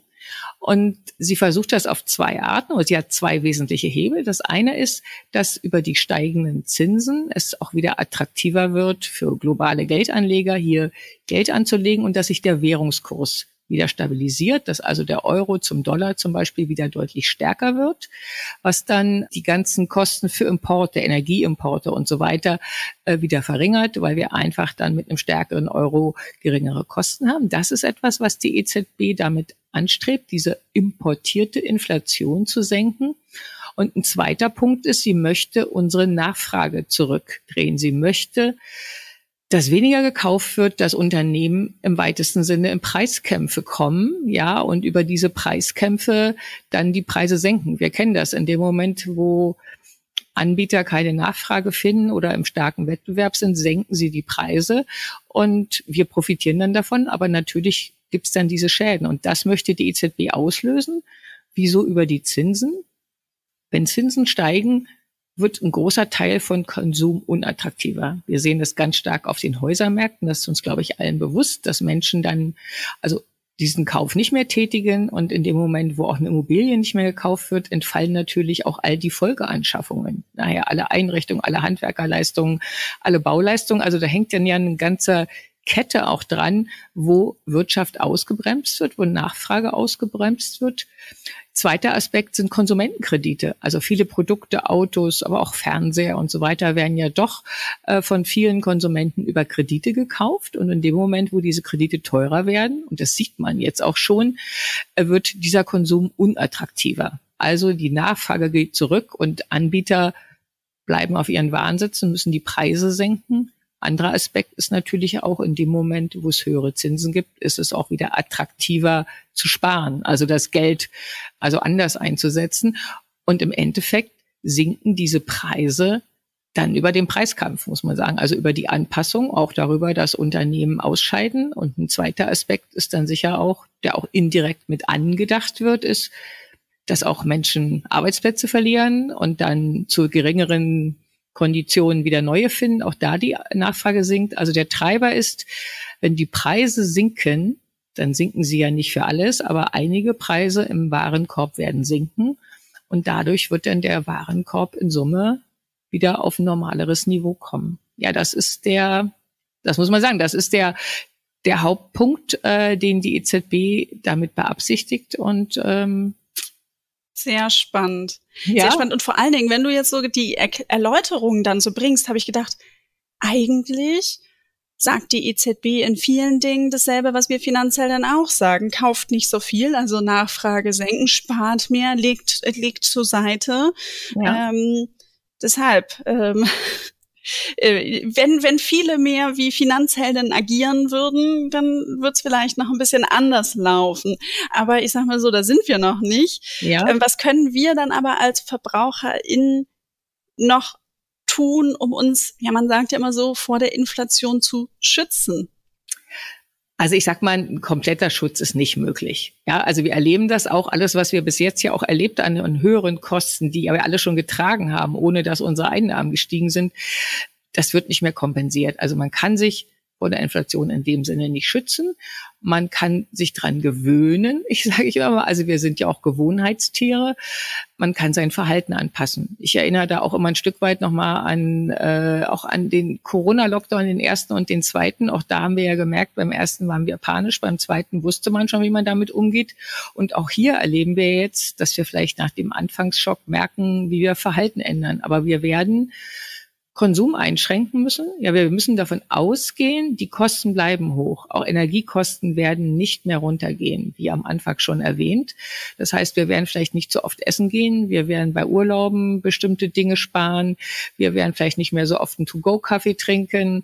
Und 0.59 0.97
sie 1.17 1.35
versucht 1.35 1.71
das 1.71 1.87
auf 1.87 2.03
zwei 2.05 2.41
Arten, 2.41 2.73
oder 2.73 2.83
sie 2.83 2.97
hat 2.97 3.11
zwei 3.11 3.43
wesentliche 3.43 3.87
Hebel. 3.87 4.23
Das 4.23 4.41
eine 4.41 4.77
ist, 4.77 5.03
dass 5.31 5.57
über 5.57 5.81
die 5.81 5.95
steigenden 5.95 6.65
Zinsen 6.65 7.29
es 7.29 7.59
auch 7.61 7.73
wieder 7.73 7.99
attraktiver 7.99 8.73
wird 8.73 9.05
für 9.05 9.37
globale 9.37 9.85
Geldanleger, 9.85 10.55
hier 10.55 10.91
Geld 11.27 11.49
anzulegen 11.49 12.03
und 12.03 12.15
dass 12.15 12.27
sich 12.27 12.41
der 12.41 12.61
Währungskurs 12.61 13.47
wieder 13.67 13.87
stabilisiert, 13.87 14.67
dass 14.67 14.79
also 14.79 15.03
der 15.03 15.25
Euro 15.25 15.57
zum 15.57 15.83
Dollar 15.83 16.17
zum 16.17 16.33
Beispiel 16.33 16.69
wieder 16.69 16.89
deutlich 16.89 17.29
stärker 17.29 17.75
wird, 17.75 18.09
was 18.61 18.85
dann 18.85 19.25
die 19.33 19.43
ganzen 19.43 19.87
Kosten 19.87 20.29
für 20.29 20.45
Importe, 20.45 20.99
Energieimporte 20.99 21.91
und 21.91 22.07
so 22.07 22.19
weiter 22.19 22.59
äh, 23.05 23.21
wieder 23.21 23.41
verringert, 23.41 23.99
weil 23.99 24.15
wir 24.15 24.33
einfach 24.33 24.73
dann 24.73 24.95
mit 24.95 25.09
einem 25.09 25.17
stärkeren 25.17 25.67
Euro 25.67 26.15
geringere 26.41 26.83
Kosten 26.85 27.29
haben. 27.29 27.49
Das 27.49 27.71
ist 27.71 27.83
etwas, 27.83 28.19
was 28.19 28.37
die 28.37 28.57
EZB 28.57 29.15
damit 29.15 29.55
anstrebt, 29.71 30.31
diese 30.31 30.59
importierte 30.73 31.59
Inflation 31.59 32.45
zu 32.45 32.61
senken. 32.61 33.15
Und 33.75 33.95
ein 33.95 34.03
zweiter 34.05 34.49
Punkt 34.49 34.85
ist, 34.85 35.01
sie 35.01 35.13
möchte 35.13 35.67
unsere 35.67 36.07
Nachfrage 36.07 36.87
zurückdrehen. 36.87 37.77
Sie 37.77 37.91
möchte 37.91 38.55
dass 39.49 39.69
weniger 39.69 40.01
gekauft 40.01 40.57
wird, 40.57 40.81
dass 40.81 40.93
Unternehmen 40.93 41.75
im 41.83 41.97
weitesten 41.97 42.43
Sinne 42.43 42.71
in 42.71 42.79
Preiskämpfe 42.79 43.61
kommen, 43.61 44.27
ja, 44.27 44.59
und 44.59 44.85
über 44.85 45.03
diese 45.03 45.29
Preiskämpfe 45.29 46.35
dann 46.71 46.93
die 46.93 47.03
Preise 47.03 47.37
senken. 47.37 47.79
Wir 47.79 47.91
kennen 47.91 48.13
das 48.13 48.33
in 48.33 48.45
dem 48.45 48.59
Moment, 48.59 49.07
wo 49.07 49.55
Anbieter 50.33 50.83
keine 50.83 51.13
Nachfrage 51.13 51.71
finden 51.71 52.11
oder 52.11 52.33
im 52.33 52.43
starken 52.43 52.87
Wettbewerb 52.87 53.35
sind, 53.35 53.55
senken 53.55 53.95
sie 53.95 54.11
die 54.11 54.21
Preise 54.21 54.85
und 55.27 55.83
wir 55.87 56.05
profitieren 56.05 56.59
dann 56.59 56.73
davon. 56.73 57.07
Aber 57.07 57.27
natürlich 57.27 57.93
gibt 58.11 58.27
es 58.27 58.33
dann 58.33 58.47
diese 58.47 58.69
Schäden 58.69 59.07
und 59.07 59.25
das 59.25 59.45
möchte 59.45 59.75
die 59.75 59.87
EZB 59.87 60.31
auslösen. 60.31 61.03
Wieso 61.53 61.85
über 61.85 62.05
die 62.05 62.21
Zinsen? 62.21 62.73
Wenn 63.71 63.87
Zinsen 63.87 64.25
steigen, 64.25 64.87
wird 65.37 65.61
ein 65.61 65.71
großer 65.71 66.09
Teil 66.09 66.39
von 66.39 66.65
Konsum 66.65 67.21
unattraktiver. 67.25 68.19
Wir 68.25 68.39
sehen 68.39 68.59
das 68.59 68.75
ganz 68.75 68.95
stark 68.95 69.27
auf 69.27 69.39
den 69.39 69.61
Häusermärkten. 69.61 70.27
Das 70.27 70.39
ist 70.39 70.47
uns, 70.47 70.61
glaube 70.61 70.81
ich, 70.81 70.99
allen 70.99 71.19
bewusst, 71.19 71.65
dass 71.65 71.81
Menschen 71.81 72.23
dann, 72.23 72.55
also 73.01 73.21
diesen 73.59 73.85
Kauf 73.85 74.15
nicht 74.15 74.33
mehr 74.33 74.47
tätigen 74.47 75.07
und 75.07 75.31
in 75.31 75.43
dem 75.43 75.55
Moment, 75.55 75.97
wo 75.97 76.05
auch 76.05 76.17
eine 76.17 76.27
Immobilie 76.27 76.77
nicht 76.77 76.93
mehr 76.93 77.05
gekauft 77.05 77.51
wird, 77.51 77.71
entfallen 77.71 78.11
natürlich 78.11 78.65
auch 78.65 78.79
all 78.81 78.97
die 78.97 79.09
Folgeanschaffungen. 79.09 80.25
Daher 80.33 80.69
alle 80.69 80.91
Einrichtungen, 80.91 81.41
alle 81.41 81.61
Handwerkerleistungen, 81.61 82.59
alle 82.99 83.19
Bauleistungen. 83.21 83.81
Also 83.81 83.97
da 83.97 84.07
hängt 84.07 84.33
dann 84.33 84.45
ja 84.45 84.55
ein 84.55 84.77
ganzer 84.77 85.27
Kette 85.65 86.07
auch 86.07 86.23
dran, 86.23 86.69
wo 86.93 87.37
Wirtschaft 87.45 87.99
ausgebremst 87.99 88.79
wird, 88.79 88.97
wo 88.97 89.05
Nachfrage 89.05 89.73
ausgebremst 89.73 90.61
wird. 90.61 90.87
Zweiter 91.53 91.95
Aspekt 91.95 92.35
sind 92.35 92.49
Konsumentenkredite. 92.49 93.55
Also 93.61 93.79
viele 93.79 94.05
Produkte, 94.05 94.69
Autos, 94.69 95.23
aber 95.23 95.41
auch 95.41 95.55
Fernseher 95.55 96.17
und 96.17 96.29
so 96.29 96.41
weiter 96.41 96.75
werden 96.75 96.97
ja 96.97 97.09
doch 97.09 97.43
äh, 97.83 98.01
von 98.01 98.25
vielen 98.25 98.61
Konsumenten 98.61 99.25
über 99.25 99.45
Kredite 99.45 99.93
gekauft. 99.93 100.57
Und 100.57 100.69
in 100.69 100.81
dem 100.81 100.95
Moment, 100.95 101.31
wo 101.31 101.39
diese 101.39 101.61
Kredite 101.61 102.01
teurer 102.01 102.45
werden, 102.45 102.83
und 102.89 102.99
das 102.99 103.13
sieht 103.13 103.39
man 103.39 103.59
jetzt 103.59 103.81
auch 103.81 103.97
schon, 103.97 104.37
äh, 104.95 105.07
wird 105.07 105.43
dieser 105.43 105.63
Konsum 105.63 106.11
unattraktiver. 106.17 107.19
Also 107.37 107.73
die 107.73 107.89
Nachfrage 107.89 108.51
geht 108.51 108.75
zurück 108.75 109.15
und 109.15 109.51
Anbieter 109.51 110.13
bleiben 110.85 111.15
auf 111.17 111.29
ihren 111.29 111.51
Waren 111.51 111.77
sitzen, 111.77 112.11
müssen 112.11 112.31
die 112.31 112.39
Preise 112.39 112.91
senken. 112.91 113.51
Anderer 113.85 114.13
Aspekt 114.13 114.53
ist 114.55 114.71
natürlich 114.71 115.23
auch 115.23 115.39
in 115.39 115.55
dem 115.55 115.69
Moment, 115.69 116.17
wo 116.19 116.29
es 116.29 116.45
höhere 116.45 116.73
Zinsen 116.73 117.13
gibt, 117.13 117.39
ist 117.39 117.59
es 117.59 117.71
auch 117.71 117.89
wieder 117.89 118.17
attraktiver 118.17 119.05
zu 119.33 119.47
sparen, 119.47 120.03
also 120.03 120.25
das 120.25 120.51
Geld 120.51 120.89
also 121.39 121.59
anders 121.59 121.95
einzusetzen. 121.95 122.77
Und 123.25 123.41
im 123.41 123.51
Endeffekt 123.51 124.11
sinken 124.43 124.95
diese 124.95 125.19
Preise 125.19 126.01
dann 126.53 126.75
über 126.75 126.91
den 126.91 127.07
Preiskampf, 127.07 127.67
muss 127.67 127.83
man 127.83 127.97
sagen, 127.97 128.17
also 128.17 128.33
über 128.33 128.53
die 128.53 128.69
Anpassung, 128.69 129.29
auch 129.29 129.51
darüber, 129.51 129.93
dass 129.93 130.15
Unternehmen 130.15 130.79
ausscheiden. 130.79 131.51
Und 131.51 131.77
ein 131.77 131.89
zweiter 131.89 132.29
Aspekt 132.29 132.73
ist 132.73 132.93
dann 132.93 133.07
sicher 133.07 133.39
auch, 133.39 133.67
der 133.83 133.97
auch 133.97 134.05
indirekt 134.11 134.69
mit 134.69 134.87
angedacht 134.87 135.59
wird, 135.59 135.83
ist, 135.83 136.11
dass 136.85 137.03
auch 137.03 137.23
Menschen 137.25 137.83
Arbeitsplätze 137.89 138.47
verlieren 138.47 139.11
und 139.11 139.41
dann 139.41 139.85
zu 139.89 140.09
geringeren 140.09 140.95
Konditionen 141.35 142.05
wieder 142.05 142.23
neue 142.23 142.49
finden, 142.49 142.81
auch 142.81 142.95
da 142.95 143.19
die 143.19 143.35
Nachfrage 143.53 144.03
sinkt. 144.03 144.37
Also 144.39 144.51
der 144.53 144.69
Treiber 144.69 145.13
ist, 145.13 145.45
wenn 146.01 146.15
die 146.15 146.25
Preise 146.25 146.83
sinken, 146.83 147.59
dann 147.93 148.13
sinken 148.13 148.43
sie 148.43 148.57
ja 148.57 148.71
nicht 148.71 148.91
für 148.91 149.05
alles, 149.05 149.41
aber 149.41 149.75
einige 149.75 150.13
Preise 150.13 150.63
im 150.63 150.89
Warenkorb 150.89 151.59
werden 151.59 151.83
sinken 151.83 152.37
und 152.87 153.07
dadurch 153.07 153.51
wird 153.51 153.67
dann 153.67 153.81
der 153.81 154.07
Warenkorb 154.07 154.75
in 154.75 154.89
Summe 154.89 155.41
wieder 155.91 156.23
auf 156.23 156.39
ein 156.39 156.45
normaleres 156.45 157.05
Niveau 157.05 157.33
kommen. 157.33 157.79
Ja, 157.97 158.11
das 158.11 158.33
ist 158.33 158.65
der, 158.65 159.11
das 159.63 159.77
muss 159.77 159.89
man 159.89 160.01
sagen, 160.01 160.19
das 160.19 160.33
ist 160.33 160.53
der 160.53 160.75
der 161.45 161.61
Hauptpunkt, 161.61 162.43
äh, 162.43 162.75
den 162.75 163.01
die 163.01 163.15
EZB 163.17 164.01
damit 164.01 164.33
beabsichtigt 164.33 165.15
und 165.15 165.61
ähm, 165.63 166.15
sehr 167.17 167.49
spannend. 167.49 168.19
Ja. 168.43 168.63
Sehr 168.63 168.71
spannend. 168.73 168.93
Und 168.93 169.03
vor 169.03 169.17
allen 169.17 169.31
Dingen, 169.31 169.49
wenn 169.49 169.63
du 169.63 169.69
jetzt 169.69 169.89
so 169.89 170.01
die 170.01 170.35
er 170.35 170.49
Erläuterungen 170.67 171.43
dann 171.43 171.61
so 171.61 171.71
bringst, 171.71 172.07
habe 172.07 172.17
ich 172.17 172.25
gedacht, 172.25 172.57
eigentlich 173.19 174.19
sagt 174.77 175.13
die 175.13 175.29
EZB 175.29 175.83
in 175.83 175.95
vielen 175.95 176.39
Dingen 176.39 176.69
dasselbe, 176.69 177.13
was 177.13 177.29
wir 177.29 177.39
finanziell 177.39 177.87
dann 177.87 178.03
auch 178.03 178.27
sagen. 178.27 178.71
Kauft 178.71 179.11
nicht 179.11 179.29
so 179.29 179.39
viel, 179.39 179.75
also 179.75 180.01
Nachfrage 180.01 180.73
senken, 180.73 181.07
spart 181.07 181.69
mehr, 181.69 181.95
legt, 181.95 182.41
legt 182.55 182.83
zur 182.83 183.05
Seite. 183.05 183.71
Ja. 184.15 184.49
Ähm, 184.49 184.89
deshalb, 185.41 186.01
ähm, 186.05 186.43
äh, 186.43 186.47
wenn, 187.57 188.43
wenn 188.43 188.59
viele 188.59 188.97
mehr 188.97 189.37
wie 189.37 189.51
Finanzhelden 189.51 190.31
agieren 190.31 190.91
würden, 190.91 191.49
dann 191.49 191.65
wird 191.99 192.15
es 192.15 192.21
vielleicht 192.21 192.57
noch 192.57 192.69
ein 192.69 192.77
bisschen 192.77 193.03
anders 193.03 193.55
laufen. 193.55 194.17
Aber 194.51 194.81
ich 194.81 194.91
sag 194.91 195.05
mal 195.05 195.19
so, 195.19 195.31
da 195.31 195.43
sind 195.43 195.67
wir 195.67 195.77
noch 195.77 196.01
nicht. 196.01 196.61
Ja. 196.61 196.87
Ähm, 196.87 196.99
was 197.01 197.17
können 197.17 197.53
wir 197.53 197.75
dann 197.75 197.91
aber 197.91 198.19
als 198.19 198.41
VerbraucherInnen 198.41 199.67
noch 200.37 200.75
tun, 201.25 201.75
um 201.77 201.93
uns, 201.93 202.35
ja, 202.39 202.51
man 202.51 202.67
sagt 202.67 202.91
ja 202.91 202.97
immer 202.97 203.13
so, 203.13 203.35
vor 203.35 203.59
der 203.59 203.73
Inflation 203.73 204.41
zu 204.41 204.69
schützen? 204.79 205.49
Also 206.77 206.95
ich 206.95 207.05
sag 207.05 207.21
mal, 207.21 207.37
ein 207.37 207.61
kompletter 207.61 208.09
Schutz 208.09 208.41
ist 208.41 208.53
nicht 208.53 208.75
möglich. 208.75 209.33
Ja, 209.47 209.61
also 209.61 209.83
wir 209.83 209.93
erleben 209.93 210.27
das 210.27 210.45
auch 210.45 210.67
alles, 210.67 210.93
was 210.93 211.13
wir 211.13 211.21
bis 211.21 211.39
jetzt 211.39 211.63
ja 211.63 211.71
auch 211.71 211.83
erlebt 211.83 212.19
an, 212.19 212.37
an 212.37 212.61
höheren 212.61 212.99
Kosten, 212.99 213.49
die 213.49 213.63
wir 213.63 213.83
alle 213.83 213.97
schon 213.97 214.17
getragen 214.17 214.73
haben, 214.73 214.95
ohne 214.95 215.23
dass 215.23 215.39
unsere 215.39 215.69
Einnahmen 215.69 216.11
gestiegen 216.11 216.49
sind. 216.49 216.73
Das 217.53 217.73
wird 217.73 217.87
nicht 217.87 218.01
mehr 218.01 218.11
kompensiert. 218.11 218.79
Also 218.81 218.97
man 218.97 219.09
kann 219.09 219.37
sich 219.37 219.67
vor 219.97 220.09
der 220.09 220.19
Inflation 220.19 220.69
in 220.69 220.83
dem 220.83 221.03
Sinne 221.03 221.29
nicht 221.29 221.47
schützen. 221.47 221.95
Man 222.41 222.69
kann 222.69 223.07
sich 223.11 223.33
dran 223.33 223.61
gewöhnen. 223.61 224.43
Ich 224.55 224.63
sage 224.63 224.83
ich 224.83 224.95
immer 224.97 225.27
also 225.27 225.47
wir 225.47 225.59
sind 225.59 225.79
ja 225.79 225.87
auch 225.87 226.01
Gewohnheitstiere. 226.01 227.15
Man 227.77 227.93
kann 227.93 228.13
sein 228.13 228.31
Verhalten 228.31 228.73
anpassen. 228.73 229.35
Ich 229.39 229.55
erinnere 229.55 229.87
da 229.87 229.99
auch 229.99 230.13
immer 230.13 230.29
ein 230.29 230.35
Stück 230.35 230.61
weit 230.61 230.79
nochmal 230.79 231.29
an 231.29 231.69
äh, 231.71 232.23
auch 232.27 232.45
an 232.45 232.69
den 232.69 233.01
Corona-Lockdown, 233.03 233.85
den 233.85 233.99
ersten 233.99 234.33
und 234.33 234.49
den 234.49 234.61
zweiten. 234.61 235.09
Auch 235.09 235.23
da 235.23 235.41
haben 235.41 235.57
wir 235.57 235.65
ja 235.65 235.75
gemerkt, 235.75 236.15
beim 236.15 236.31
ersten 236.31 236.67
waren 236.67 236.85
wir 236.85 236.97
panisch, 236.97 237.41
beim 237.41 237.59
zweiten 237.59 238.03
wusste 238.03 238.31
man 238.31 238.47
schon, 238.47 238.63
wie 238.63 238.69
man 238.69 238.85
damit 238.85 239.11
umgeht. 239.11 239.55
Und 239.93 240.15
auch 240.15 240.29
hier 240.29 240.53
erleben 240.53 240.95
wir 240.95 241.13
jetzt, 241.13 241.59
dass 241.59 241.75
wir 241.75 241.85
vielleicht 241.85 242.17
nach 242.17 242.31
dem 242.31 242.53
Anfangsschock 242.53 243.27
merken, 243.27 243.89
wie 243.89 243.99
wir 243.99 244.15
Verhalten 244.15 244.61
ändern. 244.61 245.01
Aber 245.01 245.25
wir 245.25 245.41
werden 245.41 245.91
Konsum 246.75 247.15
einschränken 247.15 247.83
müssen. 247.83 248.05
Ja, 248.19 248.33
wir 248.33 248.51
müssen 248.51 248.75
davon 248.75 249.01
ausgehen, 249.07 249.95
die 249.95 250.09
Kosten 250.09 250.53
bleiben 250.53 250.93
hoch. 250.93 251.25
Auch 251.29 251.47
Energiekosten 251.47 252.35
werden 252.35 252.75
nicht 252.75 253.05
mehr 253.05 253.19
runtergehen, 253.19 253.93
wie 253.95 254.11
am 254.11 254.25
Anfang 254.25 254.59
schon 254.59 254.81
erwähnt. 254.81 255.35
Das 255.77 255.93
heißt, 255.93 256.17
wir 256.17 256.27
werden 256.27 256.47
vielleicht 256.47 256.75
nicht 256.75 256.91
so 256.91 257.01
oft 257.03 257.25
essen 257.25 257.47
gehen. 257.47 257.87
Wir 257.87 258.09
werden 258.09 258.33
bei 258.33 258.45
Urlauben 258.45 259.21
bestimmte 259.21 259.69
Dinge 259.69 259.95
sparen. 259.95 260.57
Wir 260.97 261.13
werden 261.13 261.33
vielleicht 261.33 261.57
nicht 261.57 261.71
mehr 261.71 261.87
so 261.87 261.97
oft 261.97 262.19
einen 262.19 262.25
To-Go-Kaffee 262.25 262.95
trinken. 262.95 263.63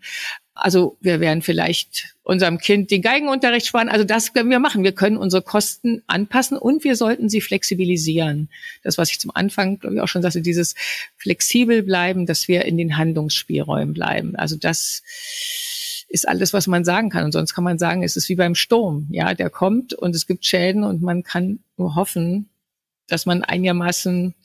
Also 0.53 0.97
wir 0.99 1.19
werden 1.21 1.41
vielleicht 1.41 2.15
unserem 2.23 2.57
Kind 2.57 2.91
den 2.91 3.01
Geigenunterricht 3.01 3.67
sparen. 3.67 3.89
Also 3.89 4.03
das 4.03 4.33
können 4.33 4.49
wir 4.49 4.59
machen. 4.59 4.83
Wir 4.83 4.91
können 4.91 5.17
unsere 5.17 5.41
Kosten 5.41 6.03
anpassen 6.07 6.57
und 6.57 6.83
wir 6.83 6.95
sollten 6.95 7.29
sie 7.29 7.41
flexibilisieren. 7.41 8.49
Das, 8.83 8.97
was 8.97 9.11
ich 9.11 9.19
zum 9.19 9.31
Anfang, 9.33 9.79
glaube 9.79 9.95
ich, 9.95 10.01
auch 10.01 10.07
schon 10.07 10.21
sagte, 10.21 10.41
dieses 10.41 10.75
flexibel 11.17 11.83
bleiben, 11.83 12.25
dass 12.25 12.47
wir 12.47 12.65
in 12.65 12.77
den 12.77 12.97
Handlungsspielräumen 12.97 13.93
bleiben. 13.93 14.35
Also 14.35 14.57
das 14.57 15.03
ist 16.09 16.27
alles, 16.27 16.51
was 16.51 16.67
man 16.67 16.83
sagen 16.83 17.09
kann. 17.09 17.23
Und 17.23 17.31
sonst 17.31 17.53
kann 17.53 17.63
man 17.63 17.79
sagen, 17.79 18.03
es 18.03 18.17
ist 18.17 18.27
wie 18.27 18.35
beim 18.35 18.55
Sturm. 18.55 19.07
Ja, 19.09 19.33
der 19.33 19.49
kommt 19.49 19.93
und 19.93 20.15
es 20.15 20.27
gibt 20.27 20.45
Schäden 20.45 20.83
und 20.83 21.01
man 21.01 21.23
kann 21.23 21.59
nur 21.77 21.95
hoffen, 21.95 22.49
dass 23.07 23.25
man 23.25 23.43
einigermaßen 23.43 24.35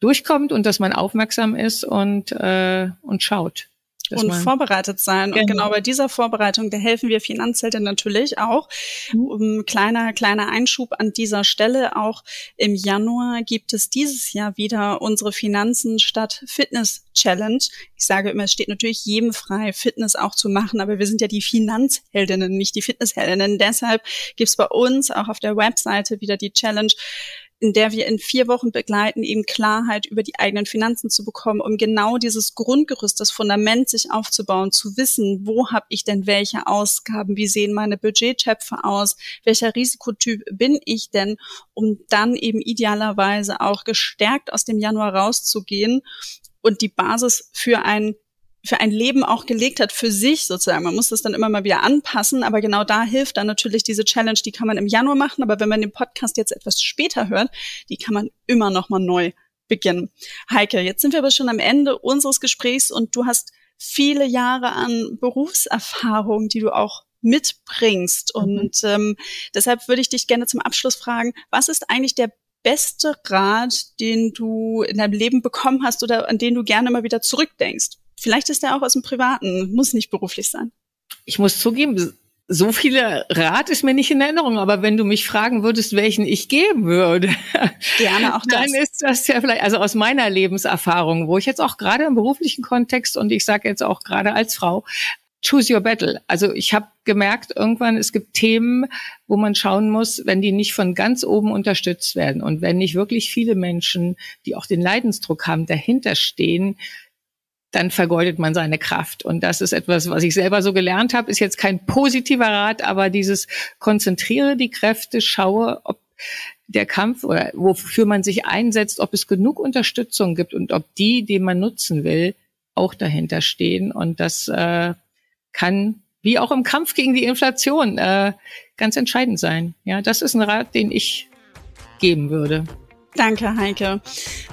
durchkommt 0.00 0.50
und 0.50 0.64
dass 0.64 0.78
man 0.78 0.94
aufmerksam 0.94 1.54
ist 1.54 1.84
und, 1.84 2.32
äh, 2.32 2.88
und 3.02 3.22
schaut 3.22 3.68
und 4.10 4.32
vorbereitet 4.32 5.00
sein. 5.00 5.30
Genau. 5.30 5.40
Und 5.40 5.46
genau 5.46 5.70
bei 5.70 5.80
dieser 5.80 6.08
Vorbereitung, 6.08 6.70
da 6.70 6.76
helfen 6.76 7.08
wir 7.08 7.20
Finanzhelden 7.20 7.82
natürlich 7.82 8.38
auch. 8.38 8.68
Mhm. 9.12 9.26
Um, 9.26 9.66
kleiner, 9.66 10.12
kleiner 10.12 10.48
Einschub 10.48 10.94
an 10.98 11.12
dieser 11.12 11.44
Stelle. 11.44 11.96
Auch 11.96 12.22
im 12.56 12.74
Januar 12.74 13.42
gibt 13.42 13.72
es 13.72 13.90
dieses 13.90 14.32
Jahr 14.32 14.56
wieder 14.56 15.02
unsere 15.02 15.32
Finanzen 15.32 15.98
statt 15.98 16.44
Fitness 16.46 17.04
Challenge. 17.14 17.58
Ich 17.96 18.06
sage 18.06 18.30
immer, 18.30 18.44
es 18.44 18.52
steht 18.52 18.68
natürlich 18.68 19.04
jedem 19.04 19.32
frei, 19.32 19.72
Fitness 19.72 20.14
auch 20.16 20.34
zu 20.34 20.48
machen, 20.48 20.80
aber 20.80 20.98
wir 20.98 21.06
sind 21.06 21.20
ja 21.20 21.28
die 21.28 21.42
Finanzheldinnen, 21.42 22.56
nicht 22.56 22.74
die 22.74 22.82
Fitnessheldinnen. 22.82 23.58
Deshalb 23.58 24.02
gibt's 24.36 24.56
bei 24.56 24.66
uns 24.66 25.10
auch 25.10 25.28
auf 25.28 25.40
der 25.40 25.56
Webseite 25.56 26.20
wieder 26.20 26.36
die 26.36 26.52
Challenge 26.52 26.92
in 27.58 27.72
der 27.72 27.92
wir 27.92 28.06
in 28.06 28.18
vier 28.18 28.48
Wochen 28.48 28.70
begleiten, 28.70 29.22
eben 29.22 29.44
Klarheit 29.44 30.06
über 30.06 30.22
die 30.22 30.38
eigenen 30.38 30.66
Finanzen 30.66 31.08
zu 31.08 31.24
bekommen, 31.24 31.60
um 31.60 31.78
genau 31.78 32.18
dieses 32.18 32.54
Grundgerüst, 32.54 33.18
das 33.18 33.30
Fundament 33.30 33.88
sich 33.88 34.10
aufzubauen, 34.10 34.72
zu 34.72 34.96
wissen, 34.96 35.46
wo 35.46 35.70
habe 35.70 35.86
ich 35.88 36.04
denn 36.04 36.26
welche 36.26 36.66
Ausgaben, 36.66 37.36
wie 37.36 37.48
sehen 37.48 37.72
meine 37.72 37.96
Budgettöpfe 37.96 38.84
aus, 38.84 39.16
welcher 39.44 39.74
Risikotyp 39.74 40.42
bin 40.52 40.78
ich 40.84 41.10
denn, 41.10 41.38
um 41.72 41.98
dann 42.08 42.36
eben 42.36 42.60
idealerweise 42.60 43.60
auch 43.60 43.84
gestärkt 43.84 44.52
aus 44.52 44.64
dem 44.64 44.78
Januar 44.78 45.14
rauszugehen 45.14 46.02
und 46.60 46.82
die 46.82 46.88
Basis 46.88 47.50
für 47.54 47.84
ein 47.84 48.16
für 48.66 48.80
ein 48.80 48.90
Leben 48.90 49.24
auch 49.24 49.46
gelegt 49.46 49.80
hat, 49.80 49.92
für 49.92 50.10
sich 50.10 50.46
sozusagen. 50.46 50.84
Man 50.84 50.94
muss 50.94 51.08
das 51.08 51.22
dann 51.22 51.34
immer 51.34 51.48
mal 51.48 51.64
wieder 51.64 51.82
anpassen, 51.82 52.42
aber 52.42 52.60
genau 52.60 52.84
da 52.84 53.02
hilft 53.02 53.36
dann 53.36 53.46
natürlich 53.46 53.82
diese 53.82 54.04
Challenge, 54.04 54.38
die 54.44 54.52
kann 54.52 54.66
man 54.66 54.76
im 54.76 54.86
Januar 54.86 55.16
machen, 55.16 55.42
aber 55.42 55.60
wenn 55.60 55.68
man 55.68 55.80
den 55.80 55.92
Podcast 55.92 56.36
jetzt 56.36 56.52
etwas 56.52 56.82
später 56.82 57.28
hört, 57.28 57.50
die 57.88 57.96
kann 57.96 58.14
man 58.14 58.30
immer 58.46 58.70
noch 58.70 58.88
mal 58.88 58.98
neu 58.98 59.32
beginnen. 59.68 60.10
Heike, 60.50 60.80
jetzt 60.80 61.02
sind 61.02 61.12
wir 61.12 61.20
aber 61.20 61.30
schon 61.30 61.48
am 61.48 61.58
Ende 61.58 61.98
unseres 61.98 62.40
Gesprächs 62.40 62.90
und 62.90 63.14
du 63.16 63.26
hast 63.26 63.52
viele 63.78 64.24
Jahre 64.24 64.72
an 64.72 65.18
Berufserfahrung, 65.20 66.48
die 66.48 66.60
du 66.60 66.70
auch 66.70 67.04
mitbringst. 67.20 68.32
Mhm. 68.34 68.42
Und 68.42 68.80
ähm, 68.84 69.16
deshalb 69.54 69.88
würde 69.88 70.00
ich 70.00 70.08
dich 70.08 70.26
gerne 70.26 70.46
zum 70.46 70.60
Abschluss 70.60 70.94
fragen, 70.94 71.32
was 71.50 71.68
ist 71.68 71.90
eigentlich 71.90 72.14
der 72.14 72.32
beste 72.62 73.14
Rat, 73.26 73.98
den 74.00 74.32
du 74.32 74.82
in 74.82 74.98
deinem 74.98 75.12
Leben 75.12 75.42
bekommen 75.42 75.84
hast 75.84 76.02
oder 76.02 76.28
an 76.28 76.38
den 76.38 76.54
du 76.54 76.64
gerne 76.64 76.90
mal 76.90 77.02
wieder 77.02 77.20
zurückdenkst? 77.20 77.98
Vielleicht 78.18 78.48
ist 78.50 78.62
der 78.62 78.76
auch 78.76 78.82
aus 78.82 78.94
dem 78.94 79.02
Privaten, 79.02 79.74
muss 79.74 79.92
nicht 79.92 80.10
beruflich 80.10 80.50
sein. 80.50 80.72
Ich 81.24 81.38
muss 81.38 81.60
zugeben, 81.60 82.16
so 82.48 82.70
viele 82.70 83.26
Rat 83.28 83.70
ist 83.70 83.82
mir 83.82 83.94
nicht 83.94 84.10
in 84.10 84.20
Erinnerung, 84.20 84.58
aber 84.58 84.80
wenn 84.80 84.96
du 84.96 85.04
mich 85.04 85.26
fragen 85.26 85.62
würdest, 85.64 85.96
welchen 85.96 86.24
ich 86.24 86.48
geben 86.48 86.84
würde, 86.84 87.28
gerne 87.98 88.36
auch 88.36 88.42
das. 88.46 88.70
Dann 88.70 88.82
ist 88.82 89.02
das 89.02 89.26
ja 89.26 89.40
vielleicht, 89.40 89.62
also 89.62 89.78
aus 89.78 89.94
meiner 89.94 90.30
Lebenserfahrung, 90.30 91.26
wo 91.26 91.38
ich 91.38 91.46
jetzt 91.46 91.60
auch 91.60 91.76
gerade 91.76 92.04
im 92.04 92.14
beruflichen 92.14 92.62
Kontext 92.62 93.16
und 93.16 93.32
ich 93.32 93.44
sage 93.44 93.68
jetzt 93.68 93.82
auch 93.82 94.02
gerade 94.02 94.32
als 94.32 94.54
Frau, 94.54 94.84
choose 95.44 95.72
your 95.72 95.80
battle. 95.80 96.20
Also 96.28 96.52
ich 96.52 96.72
habe 96.72 96.86
gemerkt, 97.04 97.52
irgendwann, 97.54 97.96
es 97.96 98.12
gibt 98.12 98.34
Themen, 98.34 98.86
wo 99.26 99.36
man 99.36 99.54
schauen 99.54 99.90
muss, 99.90 100.22
wenn 100.24 100.40
die 100.40 100.52
nicht 100.52 100.74
von 100.74 100.94
ganz 100.94 101.24
oben 101.24 101.50
unterstützt 101.52 102.16
werden 102.16 102.42
und 102.42 102.60
wenn 102.60 102.78
nicht 102.78 102.94
wirklich 102.94 103.30
viele 103.30 103.54
Menschen, 103.54 104.16
die 104.44 104.54
auch 104.54 104.66
den 104.66 104.80
Leidensdruck 104.80 105.46
haben, 105.46 105.66
dahinter 105.66 106.14
stehen, 106.14 106.76
dann 107.76 107.90
vergeudet 107.90 108.38
man 108.38 108.54
seine 108.54 108.78
Kraft. 108.78 109.22
Und 109.22 109.42
das 109.42 109.60
ist 109.60 109.72
etwas, 109.72 110.08
was 110.08 110.22
ich 110.22 110.32
selber 110.32 110.62
so 110.62 110.72
gelernt 110.72 111.12
habe, 111.12 111.30
ist 111.30 111.40
jetzt 111.40 111.58
kein 111.58 111.84
positiver 111.84 112.46
Rat, 112.46 112.82
aber 112.82 113.10
dieses 113.10 113.48
konzentriere 113.78 114.56
die 114.56 114.70
Kräfte, 114.70 115.20
schaue, 115.20 115.82
ob 115.84 116.00
der 116.68 116.86
Kampf 116.86 117.22
oder 117.22 117.50
wofür 117.52 118.06
man 118.06 118.22
sich 118.22 118.46
einsetzt, 118.46 118.98
ob 118.98 119.12
es 119.12 119.26
genug 119.26 119.60
Unterstützung 119.60 120.34
gibt 120.34 120.54
und 120.54 120.72
ob 120.72 120.94
die, 120.94 121.22
die 121.22 121.38
man 121.38 121.60
nutzen 121.60 122.02
will, 122.02 122.34
auch 122.74 122.94
dahinter 122.94 123.42
stehen. 123.42 123.92
Und 123.92 124.20
das 124.20 124.48
äh, 124.48 124.94
kann, 125.52 125.96
wie 126.22 126.38
auch 126.38 126.50
im 126.52 126.62
Kampf 126.62 126.94
gegen 126.94 127.12
die 127.12 127.24
Inflation, 127.24 127.98
äh, 127.98 128.32
ganz 128.78 128.96
entscheidend 128.96 129.38
sein. 129.38 129.74
Ja, 129.84 130.00
das 130.00 130.22
ist 130.22 130.34
ein 130.34 130.42
Rat, 130.42 130.74
den 130.74 130.90
ich 130.90 131.28
geben 132.00 132.30
würde. 132.30 132.64
Danke, 133.14 133.56
Heike. 133.56 134.00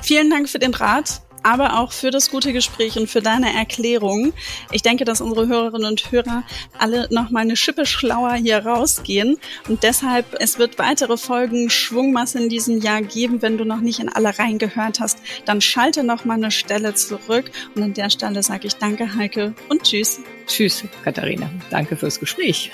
Vielen 0.02 0.30
Dank 0.30 0.50
für 0.50 0.60
den 0.60 0.74
Rat 0.74 1.22
aber 1.44 1.80
auch 1.80 1.92
für 1.92 2.12
das 2.12 2.30
gute 2.30 2.54
Gespräch 2.54 2.98
und 2.98 3.10
für 3.10 3.22
deine 3.22 3.54
Erklärung. 3.54 4.34
Ich 4.72 4.82
denke, 4.82 5.06
dass 5.06 5.22
unsere 5.22 5.48
Hörerinnen 5.48 5.88
und 5.88 6.12
Hörer 6.12 6.44
alle 6.78 7.08
noch 7.12 7.30
mal 7.30 7.42
eine 7.42 7.56
Schippe 7.56 7.86
schlauer 7.86 8.34
hier 8.34 8.66
rausgehen 8.66 9.38
und 9.68 9.84
deshalb 9.84 10.26
es 10.40 10.58
wird 10.58 10.80
weitere 10.80 11.18
Folgen 11.18 11.70
Schwungmasse 11.70 12.40
in 12.40 12.50
diesem 12.50 12.82
Jahr 12.82 13.02
geben. 13.02 13.42
Wenn 13.42 13.58
du 13.58 13.66
noch 13.66 13.82
nicht 13.82 14.00
in 14.00 14.10
alle 14.10 14.38
reingehört 14.38 15.00
hast, 15.00 15.20
dann 15.46 15.62
schalte 15.62 16.04
noch 16.04 16.26
mal 16.26 16.36
eine 16.36 16.52
Stelle 16.52 16.94
zurück 16.94 17.52
und 17.76 17.84
an 17.84 17.94
der 17.94 18.10
Stelle 18.10 18.42
sage 18.44 18.68
ich 18.68 18.76
Danke 18.76 19.16
Heike 19.16 19.54
und 19.70 19.84
Tschüss. 19.84 20.20
Tschüss 20.48 20.84
Katharina. 21.04 21.50
Danke 21.70 21.96
fürs 21.96 22.20
Gespräch. 22.20 22.72